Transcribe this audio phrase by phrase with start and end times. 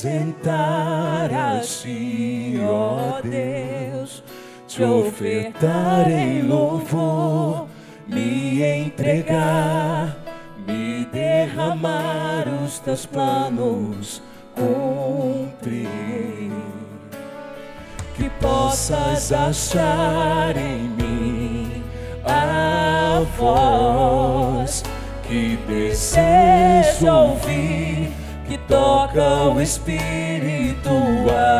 [0.00, 4.22] apresentar a ti, ó Deus,
[4.66, 7.66] te ofertar em louvor,
[8.06, 10.16] me entregar,
[10.66, 14.22] me derramar os teus planos,
[14.54, 15.80] cumprir.
[18.16, 21.84] Que possas achar em mim
[22.24, 24.82] a voz
[25.30, 27.59] que desejo ouvir,
[29.10, 30.90] toca o Espírito,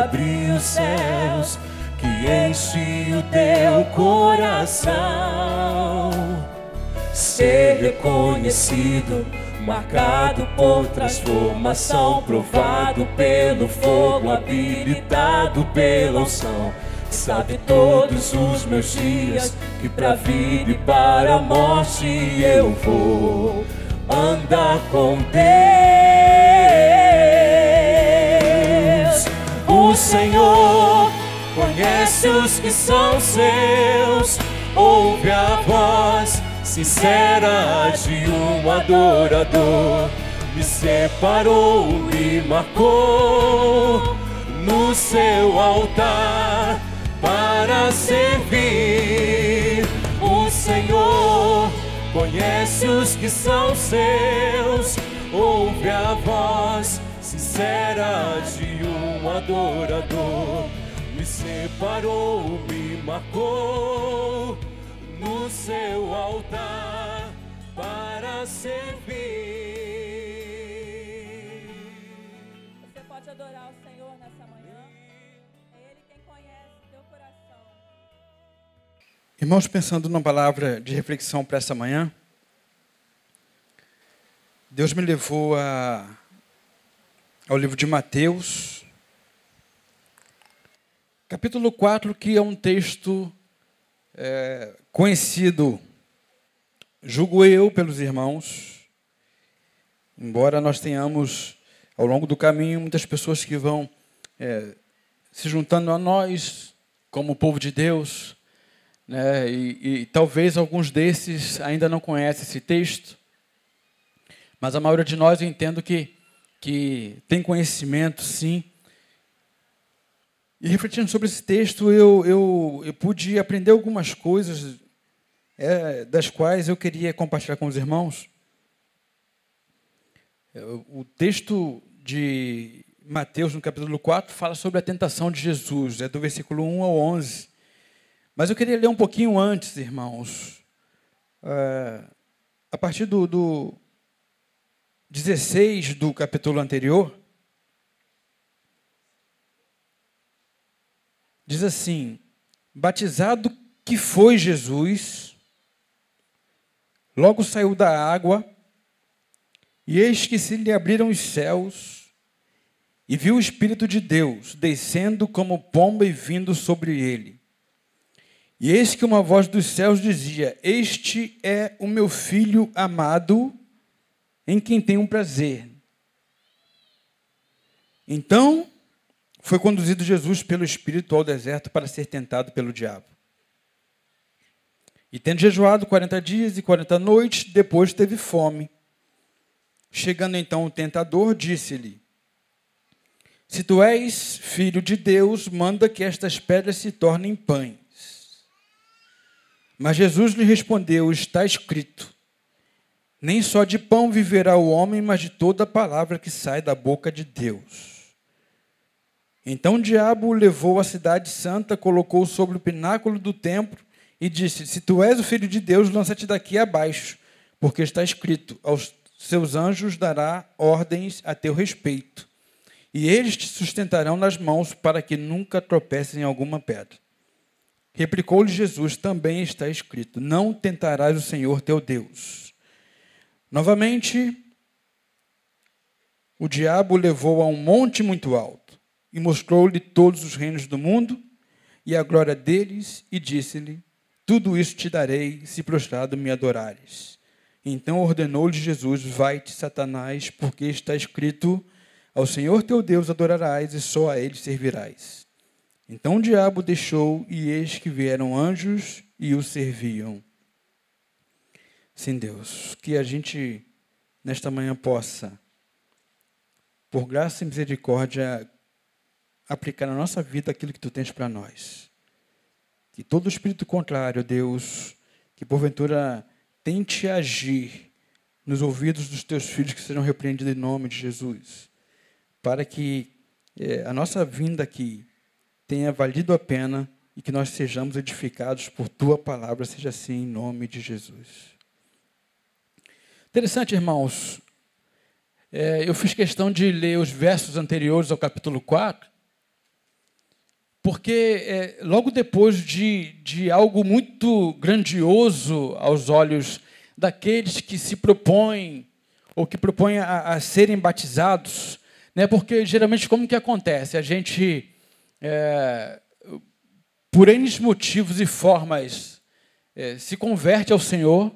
[0.03, 1.59] abre os céus,
[1.97, 4.91] que enche o teu coração.
[7.13, 9.25] Ser reconhecido,
[9.65, 16.71] marcado por transformação, provado pelo fogo, habilitado pela unção
[17.09, 22.07] sabe todos os meus dias que para vida e para a morte
[22.41, 23.65] eu vou
[24.09, 25.80] andar com Deus.
[29.73, 31.09] O Senhor
[31.55, 34.37] conhece os que são seus,
[34.75, 40.09] ouve a voz sincera de um adorador.
[40.53, 44.13] Me separou, me marcou
[44.65, 46.77] no seu altar
[47.21, 49.87] para servir.
[50.19, 51.71] O Senhor
[52.11, 54.97] conhece os que são seus,
[55.31, 58.70] ouve a voz sincera de
[59.21, 60.67] um adorador.
[61.15, 64.57] Me separou, me marcou
[65.19, 67.31] no seu altar
[67.75, 69.11] para servir.
[72.81, 74.79] Você pode adorar o Senhor nessa manhã.
[75.75, 77.63] É Ele quem conhece o teu coração.
[79.39, 82.11] Irmãos, pensando numa palavra de reflexão para essa manhã,
[84.71, 86.09] Deus me levou a,
[87.47, 88.80] ao livro de Mateus,
[91.31, 93.31] capítulo 4, que é um texto
[94.13, 95.79] é, conhecido,
[97.01, 98.81] julgo eu, pelos irmãos,
[100.17, 101.57] embora nós tenhamos
[101.95, 103.89] ao longo do caminho muitas pessoas que vão
[104.37, 104.75] é,
[105.31, 106.75] se juntando a nós
[107.09, 108.35] como povo de Deus,
[109.07, 109.49] né?
[109.49, 113.17] E, e, talvez alguns desses ainda não conhecem esse texto,
[114.59, 116.13] mas a maioria de nós eu entendo que,
[116.59, 118.65] que tem conhecimento, sim.
[120.63, 124.79] E refletindo sobre esse texto, eu, eu, eu pude aprender algumas coisas
[125.57, 128.29] é, das quais eu queria compartilhar com os irmãos.
[130.87, 136.19] O texto de Mateus, no capítulo 4, fala sobre a tentação de Jesus, é do
[136.19, 137.49] versículo 1 ao 11.
[138.35, 140.63] Mas eu queria ler um pouquinho antes, irmãos.
[141.41, 142.03] É,
[142.71, 143.73] a partir do, do
[145.09, 147.19] 16 do capítulo anterior,
[151.51, 152.17] diz assim:
[152.73, 153.51] Batizado
[153.83, 155.35] que foi Jesus,
[157.15, 158.45] logo saiu da água,
[159.85, 162.13] e eis que se lhe abriram os céus,
[163.07, 167.41] e viu o Espírito de Deus descendo como pomba e vindo sobre ele.
[168.57, 173.53] E eis que uma voz dos céus dizia: Este é o meu filho amado,
[174.47, 175.67] em quem tenho prazer.
[178.07, 178.70] Então
[179.41, 183.05] foi conduzido Jesus pelo Espírito ao deserto para ser tentado pelo diabo.
[185.11, 188.69] E tendo jejuado 40 dias e 40 noites, depois teve fome.
[189.91, 192.01] Chegando então o tentador, disse-lhe:
[193.45, 197.77] Se tu és filho de Deus, manda que estas pedras se tornem pães.
[199.77, 202.13] Mas Jesus lhe respondeu: Está escrito:
[203.21, 207.11] Nem só de pão viverá o homem, mas de toda palavra que sai da boca
[207.11, 207.90] de Deus.
[209.45, 213.79] Então o diabo o levou à cidade santa, colocou sobre o pináculo do templo
[214.19, 217.17] e disse: Se tu és o filho de Deus, lança-te daqui abaixo,
[217.59, 222.29] porque está escrito: Aos seus anjos dará ordens a teu respeito,
[222.93, 226.99] e eles te sustentarão nas mãos para que nunca tropeces em alguma pedra.
[227.93, 232.53] Replicou-lhe Jesus: Também está escrito: Não tentarás o Senhor teu Deus.
[233.49, 234.37] Novamente,
[236.37, 238.60] o diabo o levou a um monte muito alto
[239.11, 241.21] e mostrou-lhe todos os reinos do mundo
[241.85, 243.83] e a glória deles, e disse-lhe:
[244.25, 247.19] Tudo isso te darei se prostrado me adorares.
[247.65, 251.63] Então ordenou-lhe Jesus: Vai-te, Satanás, porque está escrito:
[252.13, 255.27] Ao Senhor teu Deus adorarás e só a ele servirás.
[255.89, 260.23] Então o diabo deixou, e eis que vieram anjos e o serviam.
[261.93, 263.65] Sim, Deus, que a gente
[264.23, 265.37] nesta manhã possa
[266.89, 268.49] por graça e misericórdia,
[269.51, 271.89] aplicar na nossa vida aquilo que tu tens para nós.
[272.93, 274.95] Que todo espírito contrário, Deus,
[275.35, 276.25] que porventura
[276.63, 277.91] tente agir
[278.45, 281.69] nos ouvidos dos teus filhos que serão repreendidos em nome de Jesus,
[282.41, 283.11] para que
[283.59, 285.05] é, a nossa vinda aqui
[285.67, 290.27] tenha valido a pena e que nós sejamos edificados por tua palavra, seja assim em
[290.27, 291.51] nome de Jesus.
[293.29, 294.41] Interessante, irmãos.
[295.51, 299.10] É, eu fiz questão de ler os versos anteriores ao capítulo 4,
[300.83, 306.59] porque é, logo depois de, de algo muito grandioso aos olhos
[306.97, 308.87] daqueles que se propõem
[309.35, 311.79] ou que propõem a, a serem batizados,
[312.15, 312.25] né?
[312.25, 313.95] porque geralmente como que acontece?
[313.95, 314.69] A gente,
[315.21, 315.99] é,
[317.11, 319.21] por N motivos e formas,
[319.75, 321.33] é, se converte ao Senhor,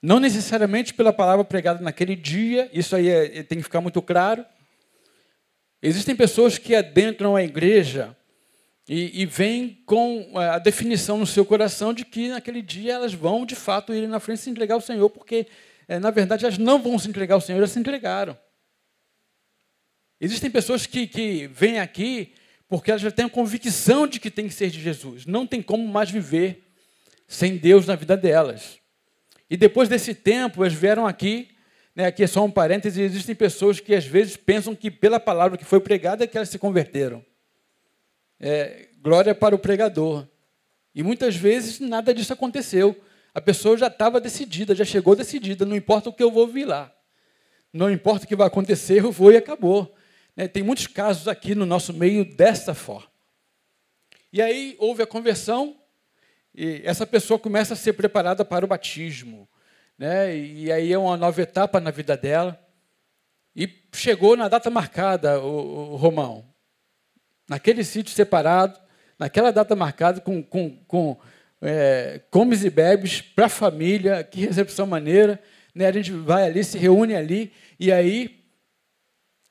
[0.00, 4.44] não necessariamente pela palavra pregada naquele dia, isso aí é, tem que ficar muito claro.
[5.82, 8.16] Existem pessoas que adentram a igreja
[8.88, 13.14] e, e vêm com é, a definição no seu coração de que naquele dia elas
[13.14, 15.46] vão de fato ir na frente se entregar ao Senhor, porque
[15.88, 18.36] é, na verdade elas não vão se entregar ao Senhor, elas se entregaram.
[20.20, 22.32] Existem pessoas que, que vêm aqui
[22.68, 25.26] porque elas já têm a convicção de que tem que ser de Jesus.
[25.26, 26.64] Não tem como mais viver
[27.26, 28.78] sem Deus na vida delas.
[29.48, 31.48] E depois desse tempo, eles vieram aqui,
[31.94, 35.58] né, aqui é só um parêntese, existem pessoas que às vezes pensam que pela palavra
[35.58, 37.24] que foi pregada é que elas se converteram.
[38.46, 40.28] É, glória para o pregador.
[40.94, 42.94] E muitas vezes nada disso aconteceu.
[43.32, 46.66] A pessoa já estava decidida, já chegou decidida, não importa o que eu vou vir
[46.66, 46.94] lá.
[47.72, 49.96] Não importa o que vai acontecer, eu vou e acabou.
[50.36, 53.08] Né, tem muitos casos aqui no nosso meio dessa forma.
[54.30, 55.80] E aí houve a conversão,
[56.54, 59.48] e essa pessoa começa a ser preparada para o batismo.
[59.96, 60.36] Né?
[60.36, 62.60] E aí é uma nova etapa na vida dela.
[63.56, 66.53] E chegou na data marcada, o, o Romão.
[67.48, 68.78] Naquele sítio separado,
[69.18, 71.16] naquela data marcada, com, com, com
[71.60, 75.40] é, comes e bebes para a família, que recepção maneira.
[75.74, 75.86] Né?
[75.86, 78.40] A gente vai ali, se reúne ali, e aí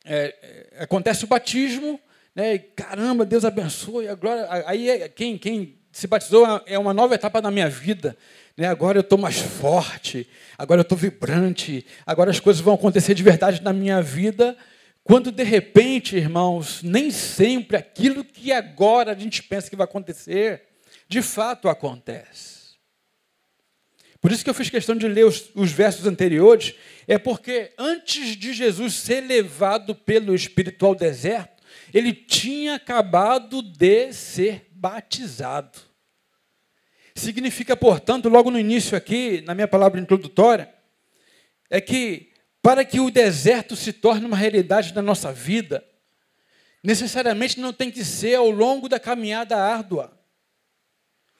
[0.05, 0.35] é,
[0.77, 1.99] é acontece o batismo,
[2.35, 2.55] né?
[2.55, 4.47] E, caramba, Deus abençoe, a glória.
[4.65, 8.17] Aí é, quem, quem se batizou é uma nova etapa na minha vida.
[8.57, 8.67] Né?
[8.67, 13.23] Agora eu estou mais forte, agora eu estou vibrante, agora as coisas vão acontecer de
[13.23, 14.57] verdade na minha vida.
[15.03, 20.63] Quando de repente, irmãos, nem sempre aquilo que agora a gente pensa que vai acontecer,
[21.07, 22.63] de fato acontece.
[24.21, 28.37] Por isso que eu fiz questão de ler os, os versos anteriores, é porque antes
[28.37, 31.61] de Jesus ser levado pelo Espírito ao deserto,
[31.93, 35.77] ele tinha acabado de ser batizado.
[37.13, 40.73] Significa, portanto, logo no início aqui, na minha palavra introdutória,
[41.69, 42.32] é que
[42.63, 45.83] para que o deserto se torne uma realidade na nossa vida,
[46.81, 50.17] necessariamente não tem que ser ao longo da caminhada árdua.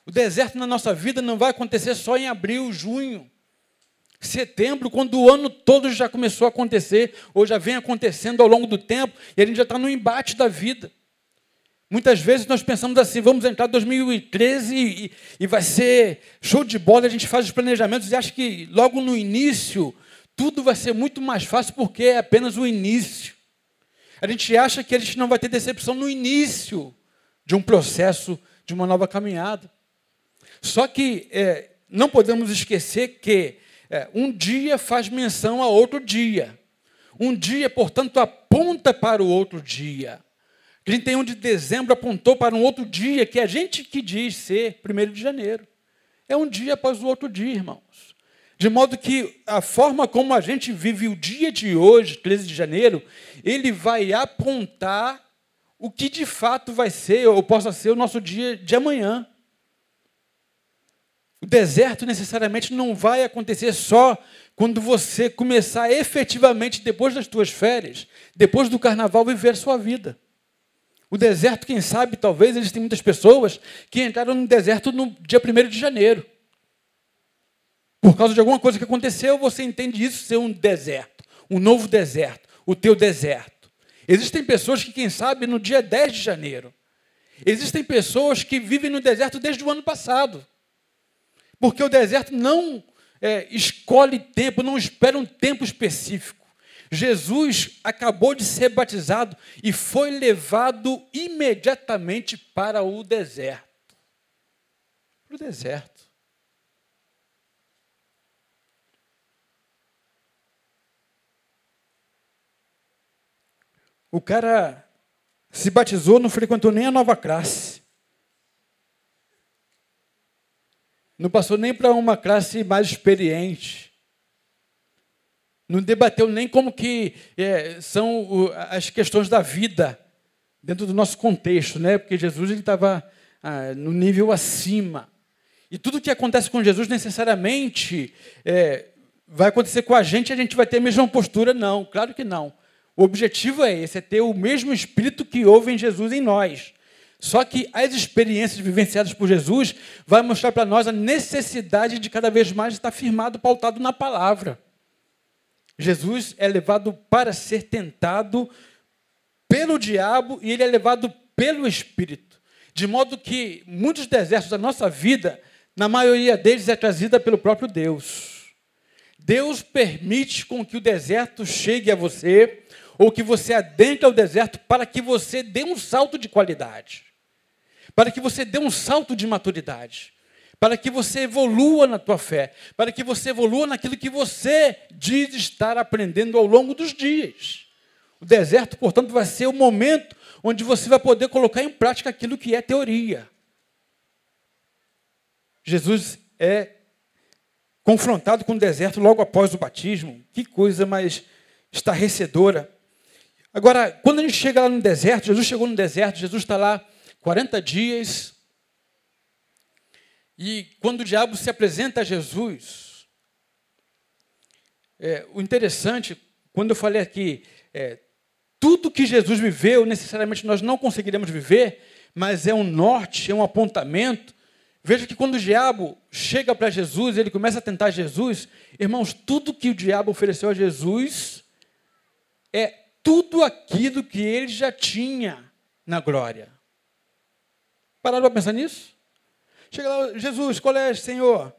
[0.06, 3.32] O deserto na nossa vida não vai acontecer só em abril, junho,
[4.20, 8.68] setembro, quando o ano todo já começou a acontecer, ou já vem acontecendo ao longo
[8.68, 10.92] do tempo, e a gente já está no embate da vida.
[11.90, 16.78] Muitas vezes nós pensamos assim, vamos entrar em 2013 e, e, vai ser show de
[16.78, 19.96] bola, a gente faz os planejamentos e acha que logo no início
[20.36, 23.34] tudo vai ser muito mais fácil porque é apenas o início.
[24.22, 26.96] A gente acha que a gente não vai ter decepção no início
[27.46, 29.70] de um processo, de uma nova caminhada.
[30.62, 33.58] Só que é, não podemos esquecer que
[33.90, 36.58] é, um dia faz menção a outro dia.
[37.20, 40.24] Um dia, portanto, aponta para o outro dia.
[40.86, 45.12] 31 de dezembro apontou para um outro dia que a gente que diz ser 1
[45.12, 45.68] de janeiro.
[46.28, 48.13] É um dia após o outro dia, irmãos.
[48.58, 52.54] De modo que a forma como a gente vive o dia de hoje, 13 de
[52.54, 53.02] janeiro,
[53.44, 55.22] ele vai apontar
[55.78, 59.28] o que de fato vai ser ou possa ser o nosso dia de amanhã.
[61.42, 64.18] O deserto necessariamente não vai acontecer só
[64.56, 70.18] quando você começar efetivamente, depois das suas férias, depois do carnaval, viver a sua vida.
[71.10, 73.60] O deserto, quem sabe, talvez existem muitas pessoas
[73.92, 76.26] que entraram no deserto no dia 1 de janeiro.
[78.04, 81.88] Por causa de alguma coisa que aconteceu, você entende isso ser um deserto, um novo
[81.88, 83.72] deserto, o teu deserto.
[84.06, 86.74] Existem pessoas que, quem sabe, no dia 10 de janeiro.
[87.46, 90.46] Existem pessoas que vivem no deserto desde o ano passado.
[91.58, 92.84] Porque o deserto não
[93.22, 96.46] é, escolhe tempo, não espera um tempo específico.
[96.92, 103.96] Jesus acabou de ser batizado e foi levado imediatamente para o deserto.
[105.26, 105.93] Para o deserto.
[114.14, 114.88] O cara
[115.50, 117.82] se batizou, não frequentou nem a nova classe.
[121.18, 123.92] Não passou nem para uma classe mais experiente.
[125.68, 130.00] Não debateu nem como que é, são as questões da vida
[130.62, 131.98] dentro do nosso contexto, né?
[131.98, 133.04] Porque Jesus ele estava
[133.42, 135.12] ah, no nível acima.
[135.72, 138.14] E tudo que acontece com Jesus necessariamente
[138.46, 138.90] é,
[139.28, 141.52] vai acontecer com a gente a gente vai ter a mesma postura?
[141.52, 142.54] Não, claro que não.
[142.96, 146.74] O objetivo é esse, é ter o mesmo espírito que houve em Jesus em nós.
[147.20, 149.74] Só que as experiências vivenciadas por Jesus
[150.06, 154.60] vai mostrar para nós a necessidade de cada vez mais estar firmado, pautado na palavra.
[155.80, 158.50] Jesus é levado para ser tentado
[159.48, 162.42] pelo diabo e ele é levado pelo Espírito.
[162.74, 165.40] De modo que muitos desertos da nossa vida,
[165.76, 168.54] na maioria deles, é trazida pelo próprio Deus.
[169.18, 172.63] Deus permite com que o deserto chegue a você,
[172.98, 177.06] ou que você adentre ao deserto, para que você dê um salto de qualidade,
[177.96, 180.14] para que você dê um salto de maturidade
[180.64, 185.36] para que você evolua na tua fé, para que você evolua naquilo que você diz
[185.36, 187.68] estar aprendendo ao longo dos dias.
[188.22, 192.38] O deserto, portanto, vai ser o momento onde você vai poder colocar em prática aquilo
[192.38, 193.30] que é teoria.
[195.66, 196.70] Jesus é
[197.84, 200.24] confrontado com o deserto logo após o batismo.
[200.32, 201.26] Que coisa mais
[201.74, 202.73] estarrecedora.
[203.54, 206.84] Agora, quando a gente chega lá no deserto, Jesus chegou no deserto, Jesus está lá
[207.22, 208.34] 40 dias,
[210.36, 213.06] e quando o diabo se apresenta a Jesus,
[215.00, 216.18] é, o interessante,
[216.52, 218.00] quando eu falei aqui, é,
[218.60, 221.80] tudo que Jesus viveu, necessariamente nós não conseguiremos viver,
[222.16, 224.34] mas é um norte, é um apontamento.
[224.84, 228.48] Veja que quando o diabo chega para Jesus, ele começa a tentar Jesus,
[228.80, 231.44] irmãos, tudo que o diabo ofereceu a Jesus
[232.52, 235.52] é tudo aquilo que ele já tinha
[235.86, 236.50] na glória.
[238.02, 238.94] Pararam para pensar nisso?
[239.70, 241.54] Chega lá, Jesus, é, Senhor?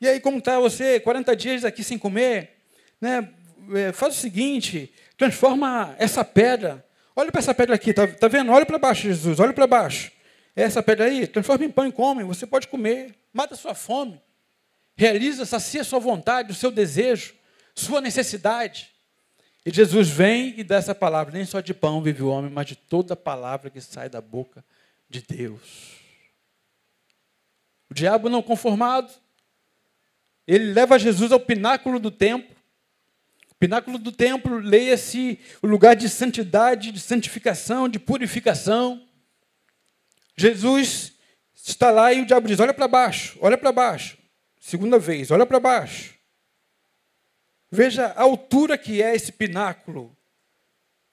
[0.00, 1.00] E aí, como está você?
[1.00, 2.58] 40 dias aqui sem comer?
[3.00, 3.28] Né?
[3.74, 6.84] É, faz o seguinte, transforma essa pedra.
[7.14, 8.52] Olha para essa pedra aqui, tá, tá vendo?
[8.52, 10.12] Olha para baixo, Jesus, olha para baixo.
[10.54, 12.24] É essa pedra aí, transforma em pão e come.
[12.24, 14.20] Você pode comer, mata sua fome.
[14.96, 17.34] Realiza, sacia sua vontade, o seu desejo,
[17.74, 18.91] sua necessidade.
[19.64, 22.66] E Jesus vem e dá essa palavra: nem só de pão vive o homem, mas
[22.66, 24.64] de toda palavra que sai da boca
[25.08, 26.00] de Deus.
[27.88, 29.12] O diabo não conformado,
[30.46, 32.56] ele leva Jesus ao pináculo do templo.
[33.50, 39.06] O pináculo do templo, leia-se o lugar de santidade, de santificação, de purificação.
[40.36, 41.12] Jesus
[41.54, 44.18] está lá e o diabo diz: Olha para baixo, olha para baixo.
[44.58, 46.14] Segunda vez, olha para baixo.
[47.74, 50.14] Veja a altura que é esse pináculo.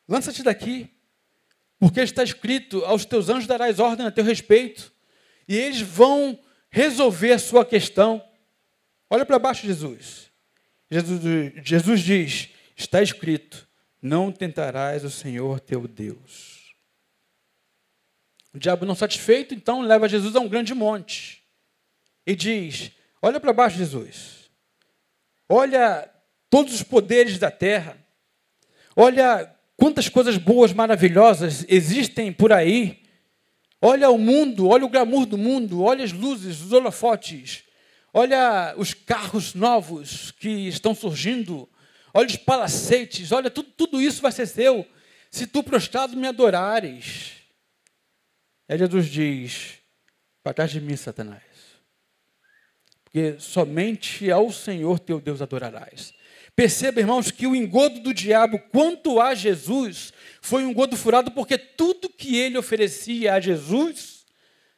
[0.06, 0.94] Lança-te daqui,
[1.80, 4.92] porque está escrito: Aos teus anjos darás ordem a teu respeito,
[5.48, 6.38] e eles vão
[6.70, 8.22] resolver a sua questão.
[9.10, 10.30] Olha para baixo, Jesus.
[10.92, 11.22] Jesus.
[11.64, 13.66] Jesus diz: está escrito,
[14.02, 16.76] não tentarás o Senhor teu Deus.
[18.54, 21.42] O diabo não satisfeito, então leva Jesus a um grande monte
[22.26, 24.52] e diz: Olha para baixo, Jesus.
[25.48, 26.19] Olha
[26.50, 27.98] todos os poderes da terra.
[28.96, 33.04] Olha quantas coisas boas, maravilhosas existem por aí.
[33.82, 37.64] Olha o mundo, olha o glamour do mundo, olha as luzes, os holofotes,
[38.14, 41.70] olha os carros novos que estão surgindo,
[42.14, 44.86] olha os palacetes, olha tudo, tudo isso vai ser seu
[45.32, 47.34] se tu prostrado me adorares.
[48.68, 49.78] Aí Jesus diz:
[50.44, 51.42] para trás de mim, Satanás,
[53.04, 56.19] porque somente ao Senhor teu Deus adorarás.
[56.60, 60.12] Perceba, irmãos, que o engodo do diabo quanto a Jesus
[60.42, 64.26] foi um engodo furado, porque tudo que ele oferecia a Jesus,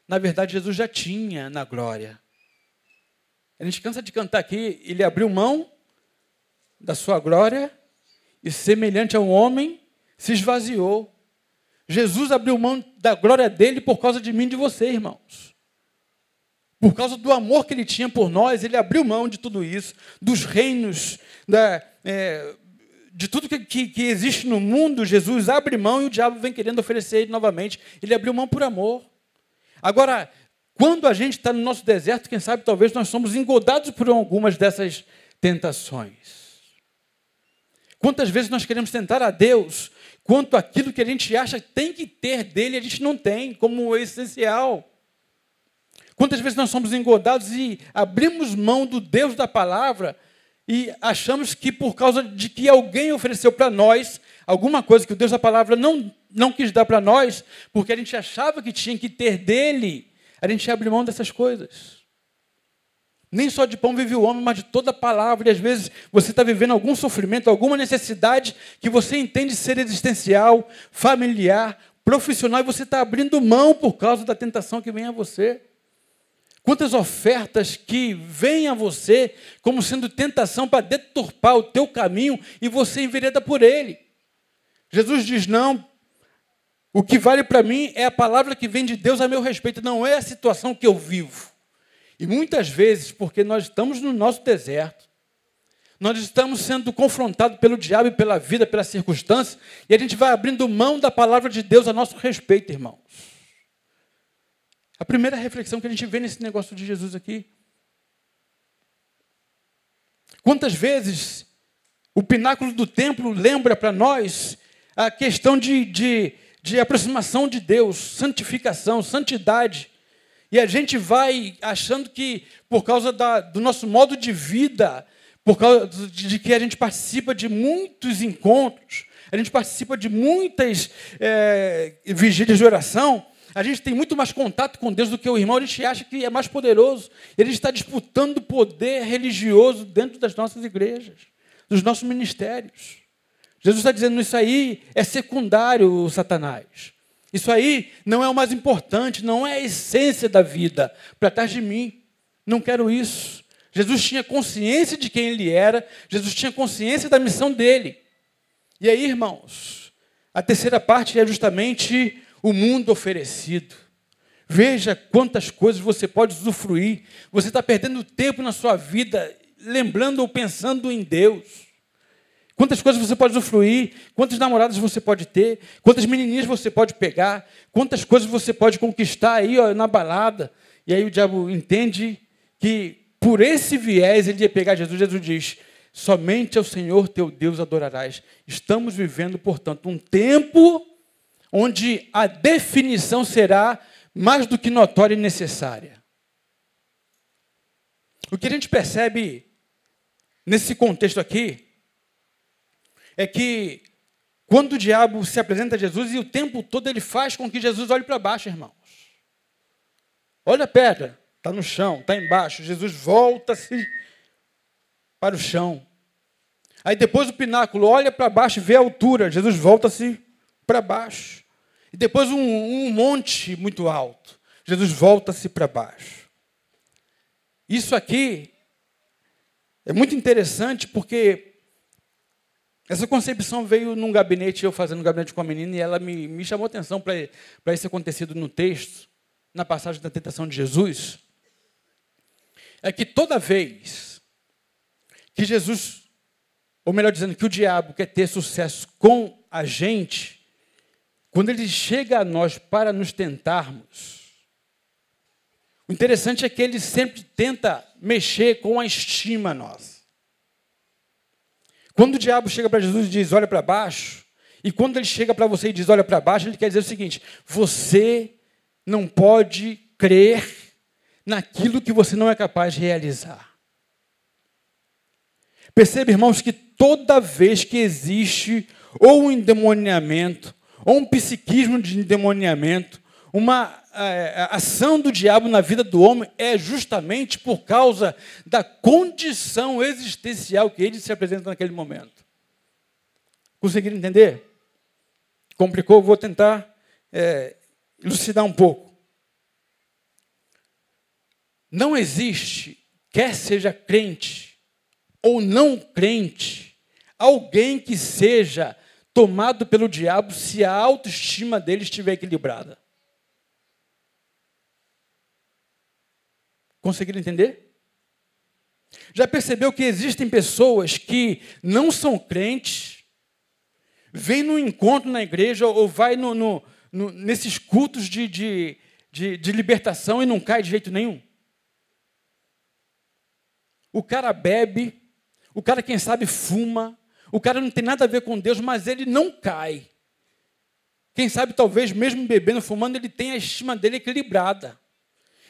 [0.08, 2.22] na verdade, Jesus já tinha na glória.
[3.60, 5.72] A gente cansa de cantar aqui, ele abriu mão
[6.80, 7.76] da sua glória
[8.44, 9.82] e, semelhante a um homem,
[10.20, 11.12] se esvaziou.
[11.90, 15.56] Jesus abriu mão da glória dele por causa de mim e de você, irmãos.
[16.82, 19.94] Por causa do amor que ele tinha por nós, ele abriu mão de tudo isso,
[20.20, 22.56] dos reinos, da, é,
[23.14, 25.06] de tudo que, que, que, existe no mundo.
[25.06, 27.80] Jesus abre mão e o diabo vem querendo oferecer ele novamente.
[28.02, 29.06] Ele abriu mão por amor.
[29.80, 30.28] Agora,
[30.74, 34.58] quando a gente está no nosso deserto, quem sabe talvez nós somos engodados por algumas
[34.58, 35.06] dessas
[35.40, 36.52] tentações.
[38.00, 39.92] Quantas vezes nós queremos tentar a Deus
[40.24, 43.54] quanto aquilo que a gente acha que tem que ter dele, a gente não tem,
[43.54, 44.91] como essencial.
[46.16, 50.16] Quantas vezes nós somos engodados e abrimos mão do Deus da palavra
[50.68, 55.16] e achamos que por causa de que alguém ofereceu para nós alguma coisa que o
[55.16, 58.98] Deus da palavra não, não quis dar para nós, porque a gente achava que tinha
[58.98, 62.02] que ter dele, a gente abre mão dessas coisas.
[63.32, 65.48] Nem só de pão vive o homem, mas de toda palavra.
[65.48, 70.68] E às vezes você está vivendo algum sofrimento, alguma necessidade que você entende ser existencial,
[70.92, 75.62] familiar, profissional, e você está abrindo mão por causa da tentação que vem a você.
[76.64, 82.70] Quantas ofertas que vêm a você como sendo tentação para deturpar o teu caminho e
[82.70, 83.98] você envereda por ele.
[84.92, 85.84] Jesus diz: não,
[86.94, 89.82] o que vale para mim é a palavra que vem de Deus a meu respeito,
[89.82, 91.50] não é a situação que eu vivo.
[92.20, 95.10] E muitas vezes, porque nós estamos no nosso deserto,
[96.00, 99.58] nós estamos sendo confrontados pelo diabo e pela vida, pela circunstância,
[99.90, 103.00] e a gente vai abrindo mão da palavra de Deus a nosso respeito, irmãos.
[105.02, 107.48] A primeira reflexão que a gente vê nesse negócio de Jesus aqui.
[110.44, 111.48] Quantas vezes
[112.14, 114.60] o pináculo do templo lembra para nós
[114.96, 119.90] a questão de, de, de aproximação de Deus, santificação, santidade.
[120.52, 125.04] E a gente vai achando que, por causa da, do nosso modo de vida,
[125.44, 130.92] por causa de que a gente participa de muitos encontros, a gente participa de muitas
[131.20, 135.38] é, vigílias de oração, a gente tem muito mais contato com Deus do que o
[135.38, 137.10] irmão, a gente acha que é mais poderoso.
[137.38, 141.18] Ele está disputando poder religioso dentro das nossas igrejas,
[141.70, 142.98] dos nossos ministérios.
[143.60, 146.94] Jesus está dizendo: isso aí é secundário, Satanás.
[147.34, 150.94] Isso aí não é o mais importante, não é a essência da vida.
[151.20, 152.02] Para trás de mim,
[152.46, 153.42] não quero isso.
[153.72, 157.98] Jesus tinha consciência de quem ele era, Jesus tinha consciência da missão dele.
[158.82, 159.94] E aí, irmãos,
[160.34, 163.76] a terceira parte é justamente o mundo oferecido.
[164.48, 167.04] Veja quantas coisas você pode usufruir.
[167.32, 169.34] Você está perdendo tempo na sua vida
[169.66, 171.70] lembrando ou pensando em Deus.
[172.56, 177.50] Quantas coisas você pode usufruir, quantas namoradas você pode ter, quantas menininhas você pode pegar,
[177.72, 180.52] quantas coisas você pode conquistar aí ó, na balada.
[180.86, 182.20] E aí o diabo entende
[182.60, 185.00] que por esse viés ele ia pegar Jesus.
[185.00, 185.58] Jesus diz:
[185.94, 188.22] somente ao Senhor teu Deus adorarás.
[188.46, 190.86] Estamos vivendo, portanto, um tempo
[191.52, 193.80] onde a definição será
[194.14, 196.02] mais do que notória e necessária.
[198.32, 199.52] O que a gente percebe
[200.46, 201.68] nesse contexto aqui
[203.18, 203.84] é que
[204.46, 207.60] quando o diabo se apresenta a Jesus e o tempo todo ele faz com que
[207.60, 208.74] Jesus olhe para baixo, irmãos.
[210.46, 212.64] Olha a pedra, está no chão, está embaixo.
[212.64, 213.88] Jesus volta-se
[215.20, 215.86] para o chão.
[216.84, 219.30] Aí depois o pináculo olha para baixo e vê a altura.
[219.30, 220.20] Jesus volta-se
[220.66, 221.41] para baixo.
[221.94, 224.40] E depois um, um monte muito alto.
[224.66, 226.30] Jesus volta-se para baixo.
[227.68, 228.54] Isso aqui
[229.86, 231.52] é muito interessante porque
[232.88, 236.28] essa concepção veio num gabinete, eu fazendo um gabinete com a menina, e ela me,
[236.28, 239.08] me chamou atenção para isso acontecido no texto,
[239.54, 241.20] na passagem da tentação de Jesus.
[242.82, 244.22] É que toda vez
[245.34, 246.04] que Jesus,
[246.84, 250.41] ou melhor dizendo, que o diabo quer ter sucesso com a gente,
[251.32, 254.22] quando ele chega a nós para nos tentarmos,
[255.88, 260.02] o interessante é que ele sempre tenta mexer com a estima nossa.
[261.94, 264.26] Quando o diabo chega para Jesus e diz, olha para baixo,
[264.64, 266.84] e quando ele chega para você e diz, olha para baixo, ele quer dizer o
[266.84, 268.36] seguinte: você
[268.86, 270.46] não pode crer
[271.26, 273.52] naquilo que você não é capaz de realizar.
[275.74, 278.68] Perceba, irmãos, que toda vez que existe
[279.00, 280.54] ou um endemoniamento,
[280.86, 283.02] ou um psiquismo de endemoniamento,
[283.34, 288.16] uma é, ação do diabo na vida do homem é justamente por causa
[288.46, 292.26] da condição existencial que ele se apresenta naquele momento.
[293.60, 294.44] Conseguiram entender?
[295.56, 296.76] Complicou, vou tentar
[297.12, 297.56] é,
[298.04, 298.92] elucidar um pouco.
[301.70, 304.60] Não existe, quer seja crente
[305.24, 306.78] ou não crente,
[307.18, 308.76] alguém que seja
[309.14, 312.78] tomado pelo diabo se a autoestima dele estiver equilibrada.
[316.82, 317.76] Conseguiram entender?
[319.14, 323.06] Já percebeu que existem pessoas que não são crentes,
[324.12, 328.78] vêm no encontro na igreja ou vai no, no, no, nesses cultos de, de,
[329.12, 331.22] de, de libertação e não cai de jeito nenhum?
[333.94, 335.02] O cara bebe,
[335.54, 336.98] o cara, quem sabe, fuma,
[337.32, 339.88] o cara não tem nada a ver com Deus, mas ele não cai.
[341.14, 344.80] Quem sabe, talvez, mesmo bebendo, fumando, ele tem a estima dele equilibrada.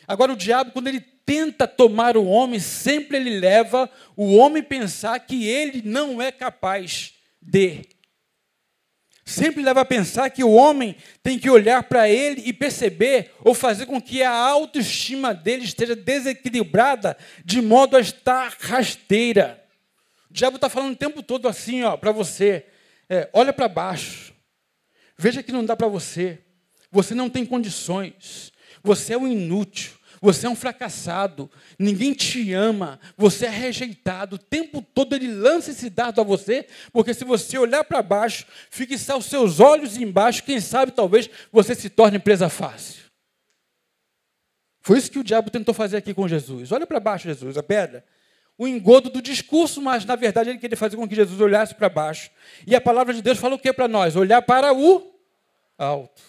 [0.08, 5.20] Agora, o diabo, quando ele tenta tomar o homem, sempre ele leva o homem pensar
[5.20, 7.88] que ele não é capaz de.
[9.24, 13.54] sempre leva a pensar que o homem tem que olhar para ele e perceber ou
[13.54, 17.16] fazer com que a autoestima dele esteja desequilibrada
[17.46, 19.61] de modo a estar rasteira.
[20.32, 22.66] O diabo está falando o tempo todo assim, ó, para você.
[23.10, 24.34] É, olha para baixo.
[25.18, 26.40] Veja que não dá para você.
[26.90, 28.54] Você não tem condições.
[28.82, 29.92] Você é um inútil.
[30.22, 34.36] Você é um fracassado, ninguém te ama, você é rejeitado.
[34.36, 38.46] O tempo todo ele lança esse dardo a você, porque se você olhar para baixo,
[38.70, 43.02] fixar os seus olhos embaixo, quem sabe talvez você se torne presa fácil.
[44.82, 46.72] Foi isso que o diabo tentou fazer aqui com Jesus.
[46.72, 48.06] Olha para baixo, Jesus, a pedra.
[48.62, 51.90] O engodo do discurso, mas na verdade ele queria fazer com que Jesus olhasse para
[51.90, 52.30] baixo.
[52.68, 54.16] E a palavra de Deus fala o que para nós?
[54.16, 55.12] Olhar para o
[55.80, 56.22] alto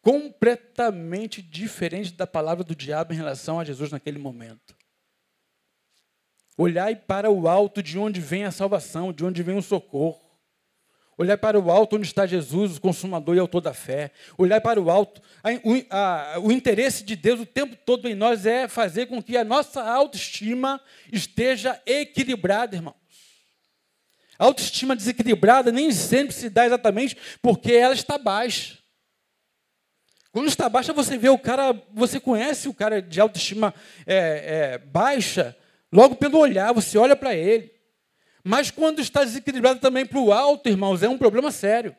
[0.00, 4.74] completamente diferente da palavra do diabo em relação a Jesus naquele momento.
[6.56, 10.21] Olhai para o alto de onde vem a salvação, de onde vem o socorro.
[11.18, 14.10] Olhar para o alto onde está Jesus, o consumador e autor da fé.
[14.38, 15.20] Olhar para o alto.
[15.62, 19.36] O, a, o interesse de Deus o tempo todo em nós é fazer com que
[19.36, 20.80] a nossa autoestima
[21.12, 22.96] esteja equilibrada, irmãos.
[24.38, 28.78] A autoestima desequilibrada nem sempre se dá exatamente porque ela está baixa.
[30.32, 33.74] Quando está baixa, você vê o cara, você conhece o cara de autoestima
[34.06, 34.16] é,
[34.74, 35.54] é, baixa,
[35.92, 37.71] logo pelo olhar, você olha para ele.
[38.44, 41.94] Mas quando está desequilibrado também para o alto, irmãos, é um problema sério.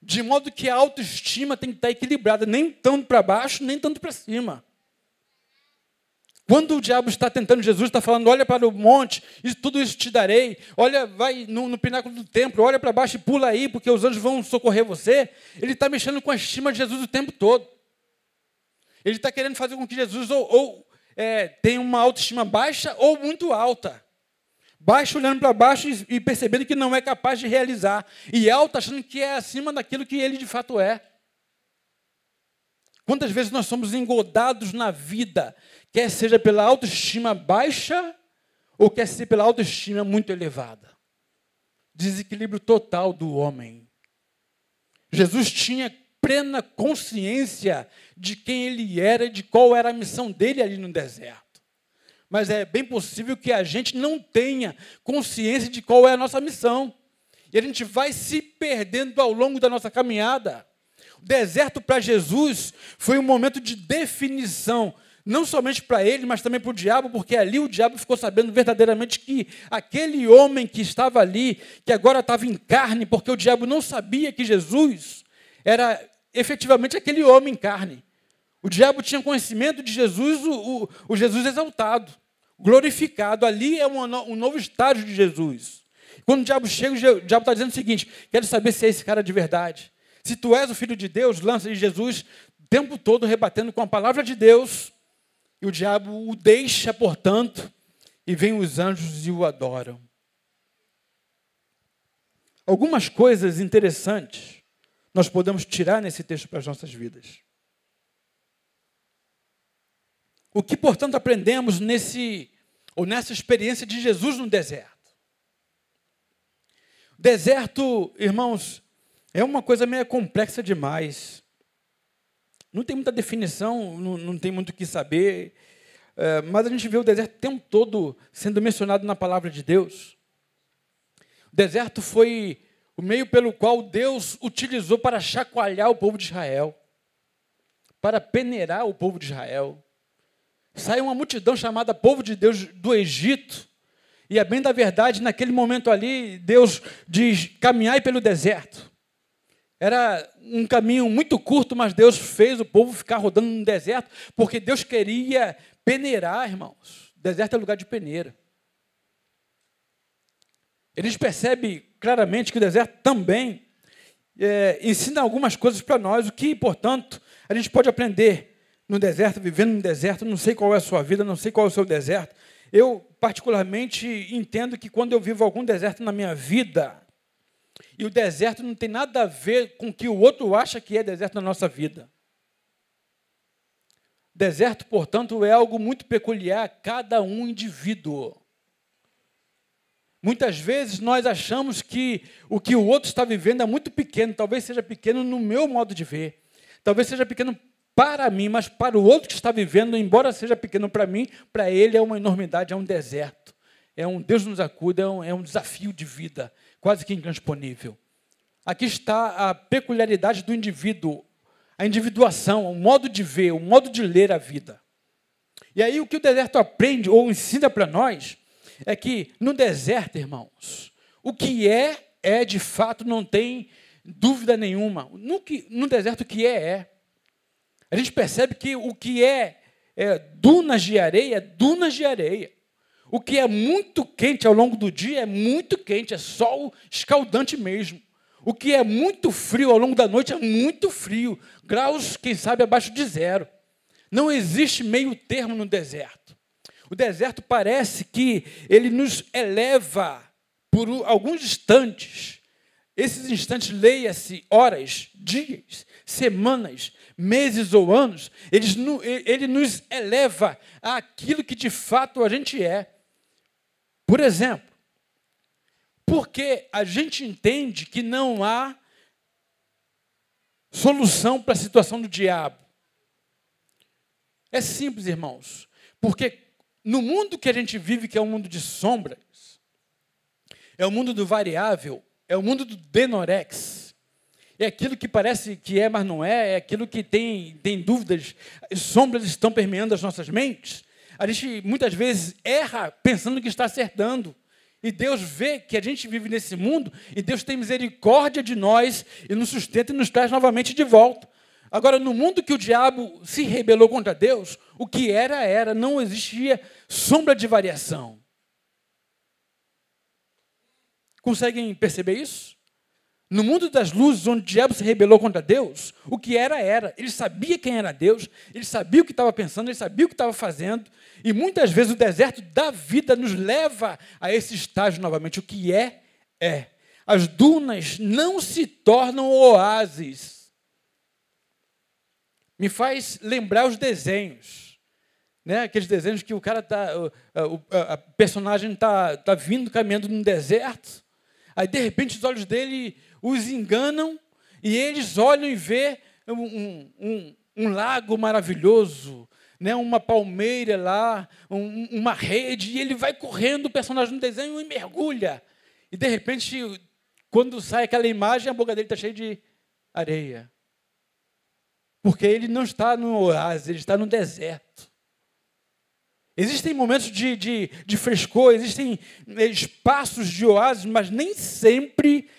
[0.00, 4.00] De modo que a autoestima tem que estar equilibrada, nem tanto para baixo, nem tanto
[4.00, 4.64] para cima.
[6.48, 9.98] Quando o diabo está tentando, Jesus está falando: olha para o monte, isso, tudo isso
[9.98, 10.56] te darei.
[10.78, 14.02] Olha, vai no, no pináculo do templo, olha para baixo e pula aí, porque os
[14.02, 15.28] anjos vão socorrer você.
[15.60, 17.68] Ele está mexendo com a estima de Jesus o tempo todo.
[19.04, 23.18] Ele está querendo fazer com que Jesus ou, ou é, tenha uma autoestima baixa ou
[23.18, 24.02] muito alta.
[24.80, 28.06] Baixa olhando para baixo e, percebendo que não é capaz de realizar.
[28.32, 31.02] E alta achando que é acima daquilo que ele de fato é.
[33.04, 35.56] Quantas vezes nós somos engodados na vida
[35.92, 38.14] quer seja pela autoestima baixa
[38.76, 40.96] ou quer ser pela autoestima muito elevada.
[41.94, 43.88] Desequilíbrio total do homem.
[45.10, 50.62] Jesus tinha plena consciência de quem ele era e de qual era a missão dele
[50.62, 51.47] ali no deserto.
[52.28, 56.40] Mas é bem possível que a gente não tenha consciência de qual é a nossa
[56.40, 56.94] missão.
[57.52, 60.66] E a gente vai se perdendo ao longo da nossa caminhada.
[61.22, 64.94] O deserto para Jesus foi um momento de definição
[65.28, 68.50] não somente para ele, mas também para o diabo, porque ali o diabo ficou sabendo
[68.50, 73.66] verdadeiramente que aquele homem que estava ali, que agora estava em carne, porque o diabo
[73.66, 75.24] não sabia que Jesus
[75.62, 76.00] era
[76.32, 78.02] efetivamente aquele homem em carne.
[78.62, 82.12] O diabo tinha conhecimento de Jesus, o, o, o Jesus exaltado,
[82.58, 83.46] glorificado.
[83.46, 85.84] Ali é um, um novo estágio de Jesus.
[86.26, 89.04] Quando o diabo chega, o diabo está dizendo o seguinte: quero saber se é esse
[89.04, 89.92] cara de verdade.
[90.24, 92.24] Se tu és o filho de Deus, lança de Jesus
[92.60, 94.92] o tempo todo rebatendo com a palavra de Deus
[95.60, 97.72] e o diabo o deixa, portanto,
[98.26, 100.00] e vem os anjos e o adoram.
[102.66, 104.62] Algumas coisas interessantes
[105.14, 107.38] nós podemos tirar nesse texto para as nossas vidas.
[110.52, 112.50] O que, portanto, aprendemos nesse
[112.96, 114.98] ou nessa experiência de Jesus no deserto?
[117.18, 118.82] Deserto, irmãos,
[119.34, 121.42] é uma coisa meio complexa demais.
[122.72, 125.54] Não tem muita definição, não, não tem muito o que saber,
[126.16, 129.62] é, mas a gente vê o deserto o tempo todo sendo mencionado na palavra de
[129.62, 130.16] Deus.
[131.52, 132.60] O deserto foi
[132.96, 136.76] o meio pelo qual Deus utilizou para chacoalhar o povo de Israel,
[138.00, 139.82] para peneirar o povo de Israel.
[140.74, 143.68] Saiu uma multidão chamada povo de Deus do Egito,
[144.30, 148.92] e é bem da verdade, naquele momento ali, Deus diz: caminhai pelo deserto.
[149.80, 154.58] Era um caminho muito curto, mas Deus fez o povo ficar rodando no deserto, porque
[154.58, 157.12] Deus queria peneirar, irmãos.
[157.16, 158.36] deserto é lugar de peneira.
[160.96, 163.66] Eles percebem claramente que o deserto também
[164.38, 168.57] é, ensina algumas coisas para nós, o que, portanto, a gente pode aprender
[168.88, 170.24] no deserto, vivendo no deserto.
[170.24, 172.34] Não sei qual é a sua vida, não sei qual é o seu deserto.
[172.72, 177.00] Eu, particularmente, entendo que quando eu vivo algum deserto na minha vida,
[177.98, 180.96] e o deserto não tem nada a ver com o que o outro acha que
[180.96, 182.10] é deserto na nossa vida.
[184.34, 188.36] Deserto, portanto, é algo muito peculiar a cada um indivíduo.
[190.22, 194.64] Muitas vezes nós achamos que o que o outro está vivendo é muito pequeno, talvez
[194.64, 196.42] seja pequeno no meu modo de ver,
[196.82, 197.58] talvez seja pequeno
[197.98, 201.68] para mim, mas para o outro que está vivendo, embora seja pequeno para mim, para
[201.68, 203.52] ele é uma enormidade, é um deserto.
[203.96, 207.98] É um Deus nos acuda, é um, é um desafio de vida quase que intransponível.
[208.64, 211.24] Aqui está a peculiaridade do indivíduo,
[211.76, 214.80] a individuação, o modo de ver, o modo de ler a vida.
[215.74, 218.38] E aí o que o deserto aprende ou ensina para nós
[218.86, 223.70] é que no deserto, irmãos, o que é, é de fato, não tem
[224.04, 225.10] dúvida nenhuma.
[225.14, 226.97] No, que, no deserto, o que é, é.
[227.90, 229.60] A gente percebe que o que é,
[229.96, 232.52] é dunas de areia, dunas de areia.
[233.10, 237.56] O que é muito quente ao longo do dia é muito quente, é sol escaldante
[237.56, 238.00] mesmo.
[238.44, 242.62] O que é muito frio ao longo da noite é muito frio, graus, quem sabe,
[242.62, 243.48] abaixo de zero.
[244.10, 246.36] Não existe meio termo no deserto.
[246.90, 250.22] O deserto parece que ele nos eleva
[250.70, 252.38] por alguns instantes.
[252.96, 258.76] Esses instantes, leia-se horas, dias, semanas, meses ou anos, eles,
[259.26, 262.94] ele nos eleva àquilo que de fato a gente é.
[264.06, 264.66] Por exemplo,
[266.06, 268.78] porque a gente entende que não há
[270.72, 272.58] solução para a situação do diabo.
[274.50, 275.68] É simples, irmãos,
[276.00, 276.38] porque
[276.82, 279.60] no mundo que a gente vive, que é um mundo de sombras,
[280.78, 283.87] é o mundo do variável, é o mundo do denorex,
[284.58, 288.34] é aquilo que parece que é, mas não é, é aquilo que tem, tem dúvidas,
[288.74, 290.84] sombras estão permeando as nossas mentes.
[291.18, 294.34] A gente muitas vezes erra pensando que está acertando.
[294.82, 299.04] E Deus vê que a gente vive nesse mundo e Deus tem misericórdia de nós
[299.28, 301.28] e nos sustenta e nos traz novamente de volta.
[301.70, 306.00] Agora, no mundo que o diabo se rebelou contra Deus, o que era, era, não
[306.00, 308.18] existia sombra de variação.
[311.20, 312.57] Conseguem perceber isso?
[313.30, 316.94] No mundo das luzes, onde o diabo se rebelou contra Deus, o que era, era.
[316.96, 320.14] Ele sabia quem era Deus, ele sabia o que estava pensando, ele sabia o que
[320.14, 320.90] estava fazendo.
[321.22, 325.38] E muitas vezes o deserto da vida nos leva a esse estágio novamente.
[325.38, 326.02] O que é,
[326.40, 326.66] é.
[327.06, 330.50] As dunas não se tornam oásis.
[332.58, 334.78] Me faz lembrar os desenhos.
[335.48, 335.62] Né?
[335.62, 341.02] Aqueles desenhos que o cara tá, o, a, personagem está tá vindo caminhando no deserto,
[341.56, 344.18] aí de repente os olhos dele os enganam
[344.62, 349.28] e eles olham e vê um, um, um lago maravilhoso,
[349.58, 354.60] né, uma palmeira lá, um, uma rede, e ele vai correndo, o personagem no desenho,
[354.60, 355.42] e mergulha.
[355.90, 356.80] E de repente,
[357.30, 359.38] quando sai aquela imagem, a boca dele está cheia de
[359.92, 360.50] areia.
[362.02, 364.88] Porque ele não está no oásis, ele está no deserto.
[366.36, 372.30] Existem momentos de, de, de frescor, existem espaços de oásis, mas nem sempre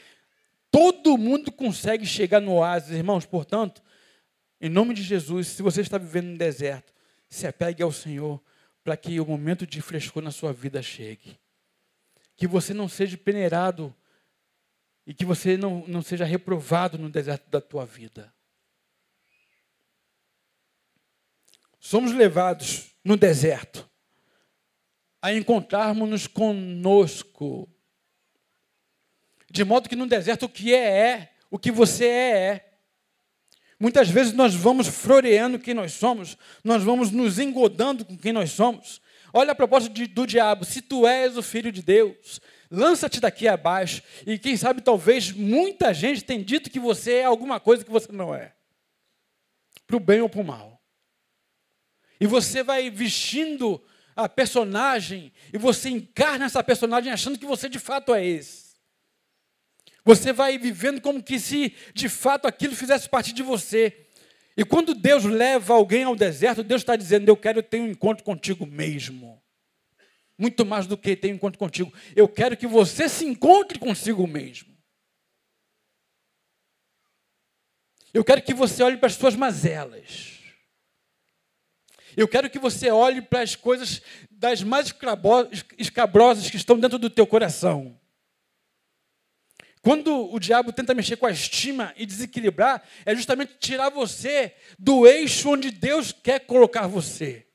[0.72, 3.26] Todo mundo consegue chegar no oásis, irmãos.
[3.26, 3.82] Portanto,
[4.62, 6.94] em nome de Jesus, se você está vivendo no deserto,
[7.30, 8.42] se apegue ao Senhor
[8.84, 11.40] para que o momento de frescor na sua vida chegue.
[12.36, 13.96] Que você não seja peneirado
[15.06, 18.34] e que você não, não seja reprovado no deserto da tua vida.
[21.80, 23.90] Somos levados no deserto
[25.22, 27.68] a encontrarmos-nos conosco
[29.50, 32.66] de modo que no deserto o que é, é, o que você é, é.
[33.80, 38.52] Muitas vezes nós vamos floreando quem nós somos, nós vamos nos engodando com quem nós
[38.52, 39.02] somos.
[39.34, 43.48] Olha a proposta de, do diabo: se tu és o filho de Deus, lança-te daqui
[43.48, 44.02] abaixo.
[44.26, 48.12] E quem sabe, talvez muita gente tenha dito que você é alguma coisa que você
[48.12, 48.54] não é,
[49.88, 50.80] para o bem ou para o mal.
[52.20, 53.82] E você vai vestindo
[54.14, 58.69] a personagem, e você encarna essa personagem achando que você de fato é esse.
[60.10, 64.08] Você vai vivendo como que se de fato aquilo fizesse parte de você.
[64.58, 68.24] E quando Deus leva alguém ao deserto, Deus está dizendo: Eu quero ter um encontro
[68.24, 69.40] contigo mesmo.
[70.36, 71.94] Muito mais do que ter um encontro contigo.
[72.16, 74.76] Eu quero que você se encontre consigo mesmo.
[78.12, 80.40] Eu quero que você olhe para as suas mazelas.
[82.18, 84.92] Eu quero que você olhe para as coisas das mais
[85.78, 87.99] escabrosas que estão dentro do teu coração.
[89.82, 95.08] Quando o diabo tenta mexer com a estima e desequilibrar, é justamente tirar você do
[95.08, 97.48] eixo onde Deus quer colocar você.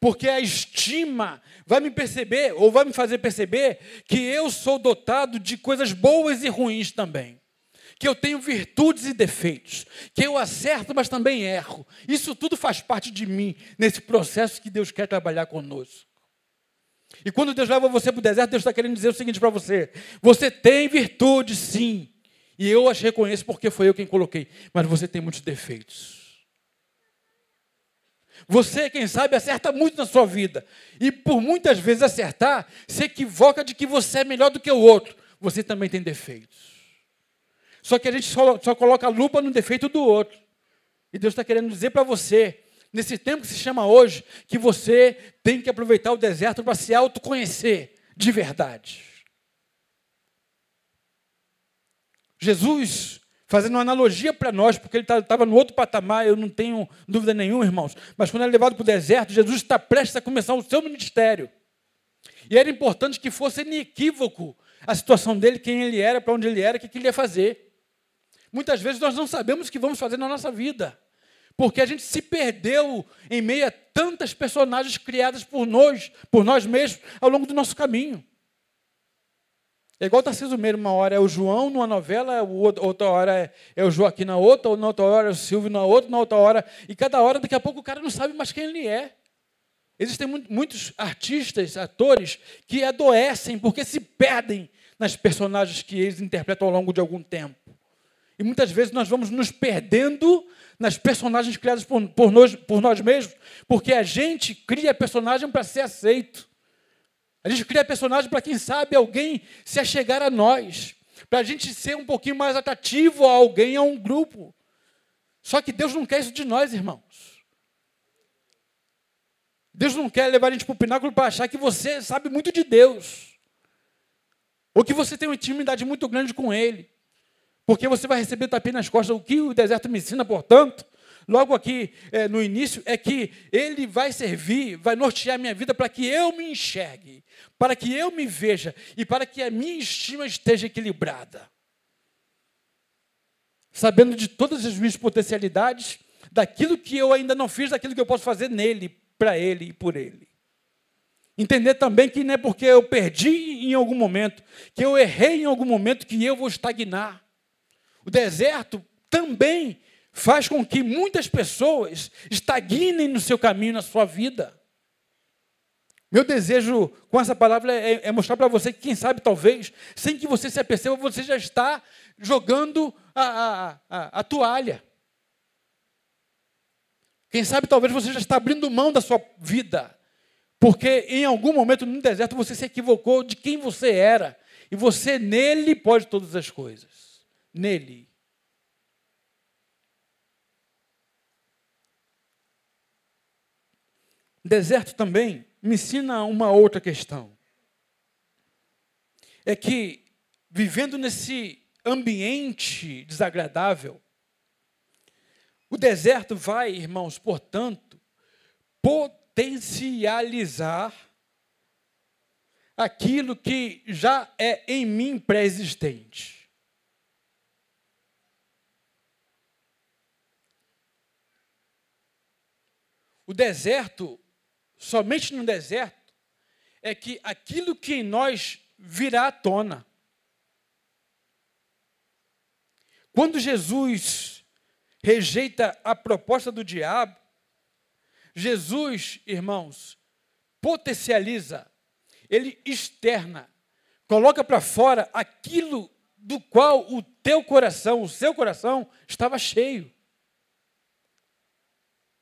[0.00, 5.38] Porque a estima vai me perceber, ou vai me fazer perceber, que eu sou dotado
[5.38, 7.40] de coisas boas e ruins também.
[7.98, 9.86] Que eu tenho virtudes e defeitos.
[10.14, 11.86] Que eu acerto, mas também erro.
[12.06, 16.13] Isso tudo faz parte de mim, nesse processo que Deus quer trabalhar conosco.
[17.24, 19.50] E quando Deus leva você para o deserto, Deus está querendo dizer o seguinte para
[19.50, 19.90] você:
[20.22, 22.08] você tem virtude, sim.
[22.58, 24.48] E eu as reconheço porque foi eu quem coloquei.
[24.72, 26.24] Mas você tem muitos defeitos.
[28.48, 30.64] Você, quem sabe, acerta muito na sua vida.
[31.00, 34.78] E por muitas vezes acertar, se equivoca de que você é melhor do que o
[34.78, 35.16] outro.
[35.40, 36.72] você também tem defeitos.
[37.82, 40.38] Só que a gente só, só coloca a lupa no defeito do outro.
[41.12, 42.63] E Deus está querendo dizer para você,
[42.94, 46.94] nesse tempo que se chama hoje, que você tem que aproveitar o deserto para se
[46.94, 49.02] autoconhecer de verdade.
[52.40, 56.88] Jesus, fazendo uma analogia para nós, porque ele estava no outro patamar, eu não tenho
[57.08, 60.20] dúvida nenhuma, irmãos, mas quando ele é levado para o deserto, Jesus está prestes a
[60.20, 61.50] começar o seu ministério.
[62.48, 66.60] E era importante que fosse inequívoco a situação dele, quem ele era, para onde ele
[66.60, 67.72] era, o que ele ia fazer.
[68.52, 70.96] Muitas vezes nós não sabemos o que vamos fazer na nossa vida,
[71.56, 76.66] porque a gente se perdeu em meio a tantas personagens criadas por nós, por nós
[76.66, 78.24] mesmos, ao longo do nosso caminho.
[80.00, 83.84] É igual Tarcísio Meiro, uma hora é o João numa novela, outra hora é, é
[83.84, 86.36] o Joaquim na outra, ou na outra hora é o Silvio na outra, na outra
[86.36, 89.14] hora, e cada hora, daqui a pouco, o cara não sabe mais quem ele é.
[89.96, 96.74] Existem muitos artistas, atores, que adoecem porque se perdem nas personagens que eles interpretam ao
[96.74, 97.56] longo de algum tempo.
[98.36, 100.44] E muitas vezes nós vamos nos perdendo
[100.78, 103.34] nas personagens criadas por, por, nós, por nós mesmos,
[103.66, 106.48] porque a gente cria personagem para ser aceito.
[107.42, 110.94] A gente cria personagem para, quem sabe, alguém se achegar a nós,
[111.28, 114.54] para a gente ser um pouquinho mais atrativo a alguém, a um grupo.
[115.42, 117.44] Só que Deus não quer isso de nós, irmãos.
[119.74, 122.50] Deus não quer levar a gente para o pináculo para achar que você sabe muito
[122.50, 123.38] de Deus.
[124.72, 126.93] Ou que você tem uma intimidade muito grande com Ele.
[127.66, 129.16] Porque você vai receber tapinha nas costas.
[129.16, 130.84] O que o deserto me ensina, portanto,
[131.26, 135.74] logo aqui é, no início, é que Ele vai servir, vai nortear a minha vida
[135.74, 137.24] para que eu me enxergue,
[137.58, 141.50] para que eu me veja e para que a minha estima esteja equilibrada.
[143.72, 145.98] Sabendo de todas as minhas potencialidades,
[146.30, 149.72] daquilo que eu ainda não fiz, daquilo que eu posso fazer nele, para Ele e
[149.72, 150.28] por Ele.
[151.36, 155.44] Entender também que não é porque eu perdi em algum momento, que eu errei em
[155.44, 157.23] algum momento, que eu vou estagnar.
[158.04, 159.80] O deserto também
[160.12, 164.58] faz com que muitas pessoas estagnem no seu caminho, na sua vida.
[166.10, 170.16] Meu desejo com essa palavra é, é mostrar para você que, quem sabe, talvez, sem
[170.16, 171.82] que você se aperceba, você já está
[172.16, 174.80] jogando a, a, a, a toalha.
[177.30, 179.92] Quem sabe talvez você já está abrindo mão da sua vida,
[180.60, 184.38] porque em algum momento no deserto você se equivocou de quem você era,
[184.70, 187.03] e você nele pode todas as coisas.
[187.54, 188.08] Nele.
[194.44, 197.34] Deserto também me ensina uma outra questão.
[199.46, 200.04] É que,
[200.50, 204.02] vivendo nesse ambiente desagradável,
[205.70, 207.98] o deserto vai, irmãos, portanto,
[208.82, 210.92] potencializar
[212.76, 216.43] aquilo que já é em mim pré-existente.
[223.26, 224.20] O deserto,
[224.76, 226.14] somente no deserto,
[226.82, 229.86] é que aquilo que em nós virá à tona.
[233.12, 234.44] Quando Jesus
[235.02, 237.16] rejeita a proposta do diabo,
[238.34, 239.96] Jesus, irmãos,
[240.60, 241.70] potencializa,
[242.28, 243.48] ele externa,
[244.08, 249.93] coloca para fora aquilo do qual o teu coração, o seu coração, estava cheio.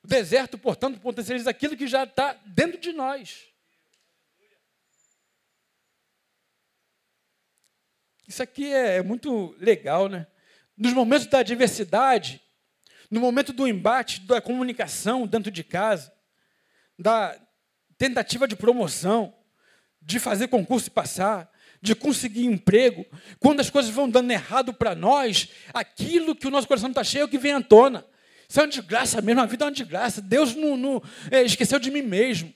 [0.05, 3.47] O deserto, portanto, potencializa aquilo que já está dentro de nós.
[8.27, 10.27] Isso aqui é, é muito legal, né?
[10.77, 12.41] Nos momentos da adversidade,
[13.11, 16.13] no momento do embate, da comunicação dentro de casa,
[16.99, 17.39] da
[17.99, 19.37] tentativa de promoção,
[20.01, 23.05] de fazer concurso e passar, de conseguir emprego,
[23.39, 27.25] quando as coisas vão dando errado para nós, aquilo que o nosso coração está cheio
[27.25, 28.05] é que vem à tona.
[28.49, 30.21] Isso é uma desgraça mesmo, a vida é uma desgraça.
[30.21, 32.53] Deus não, não é, esqueceu de mim mesmo.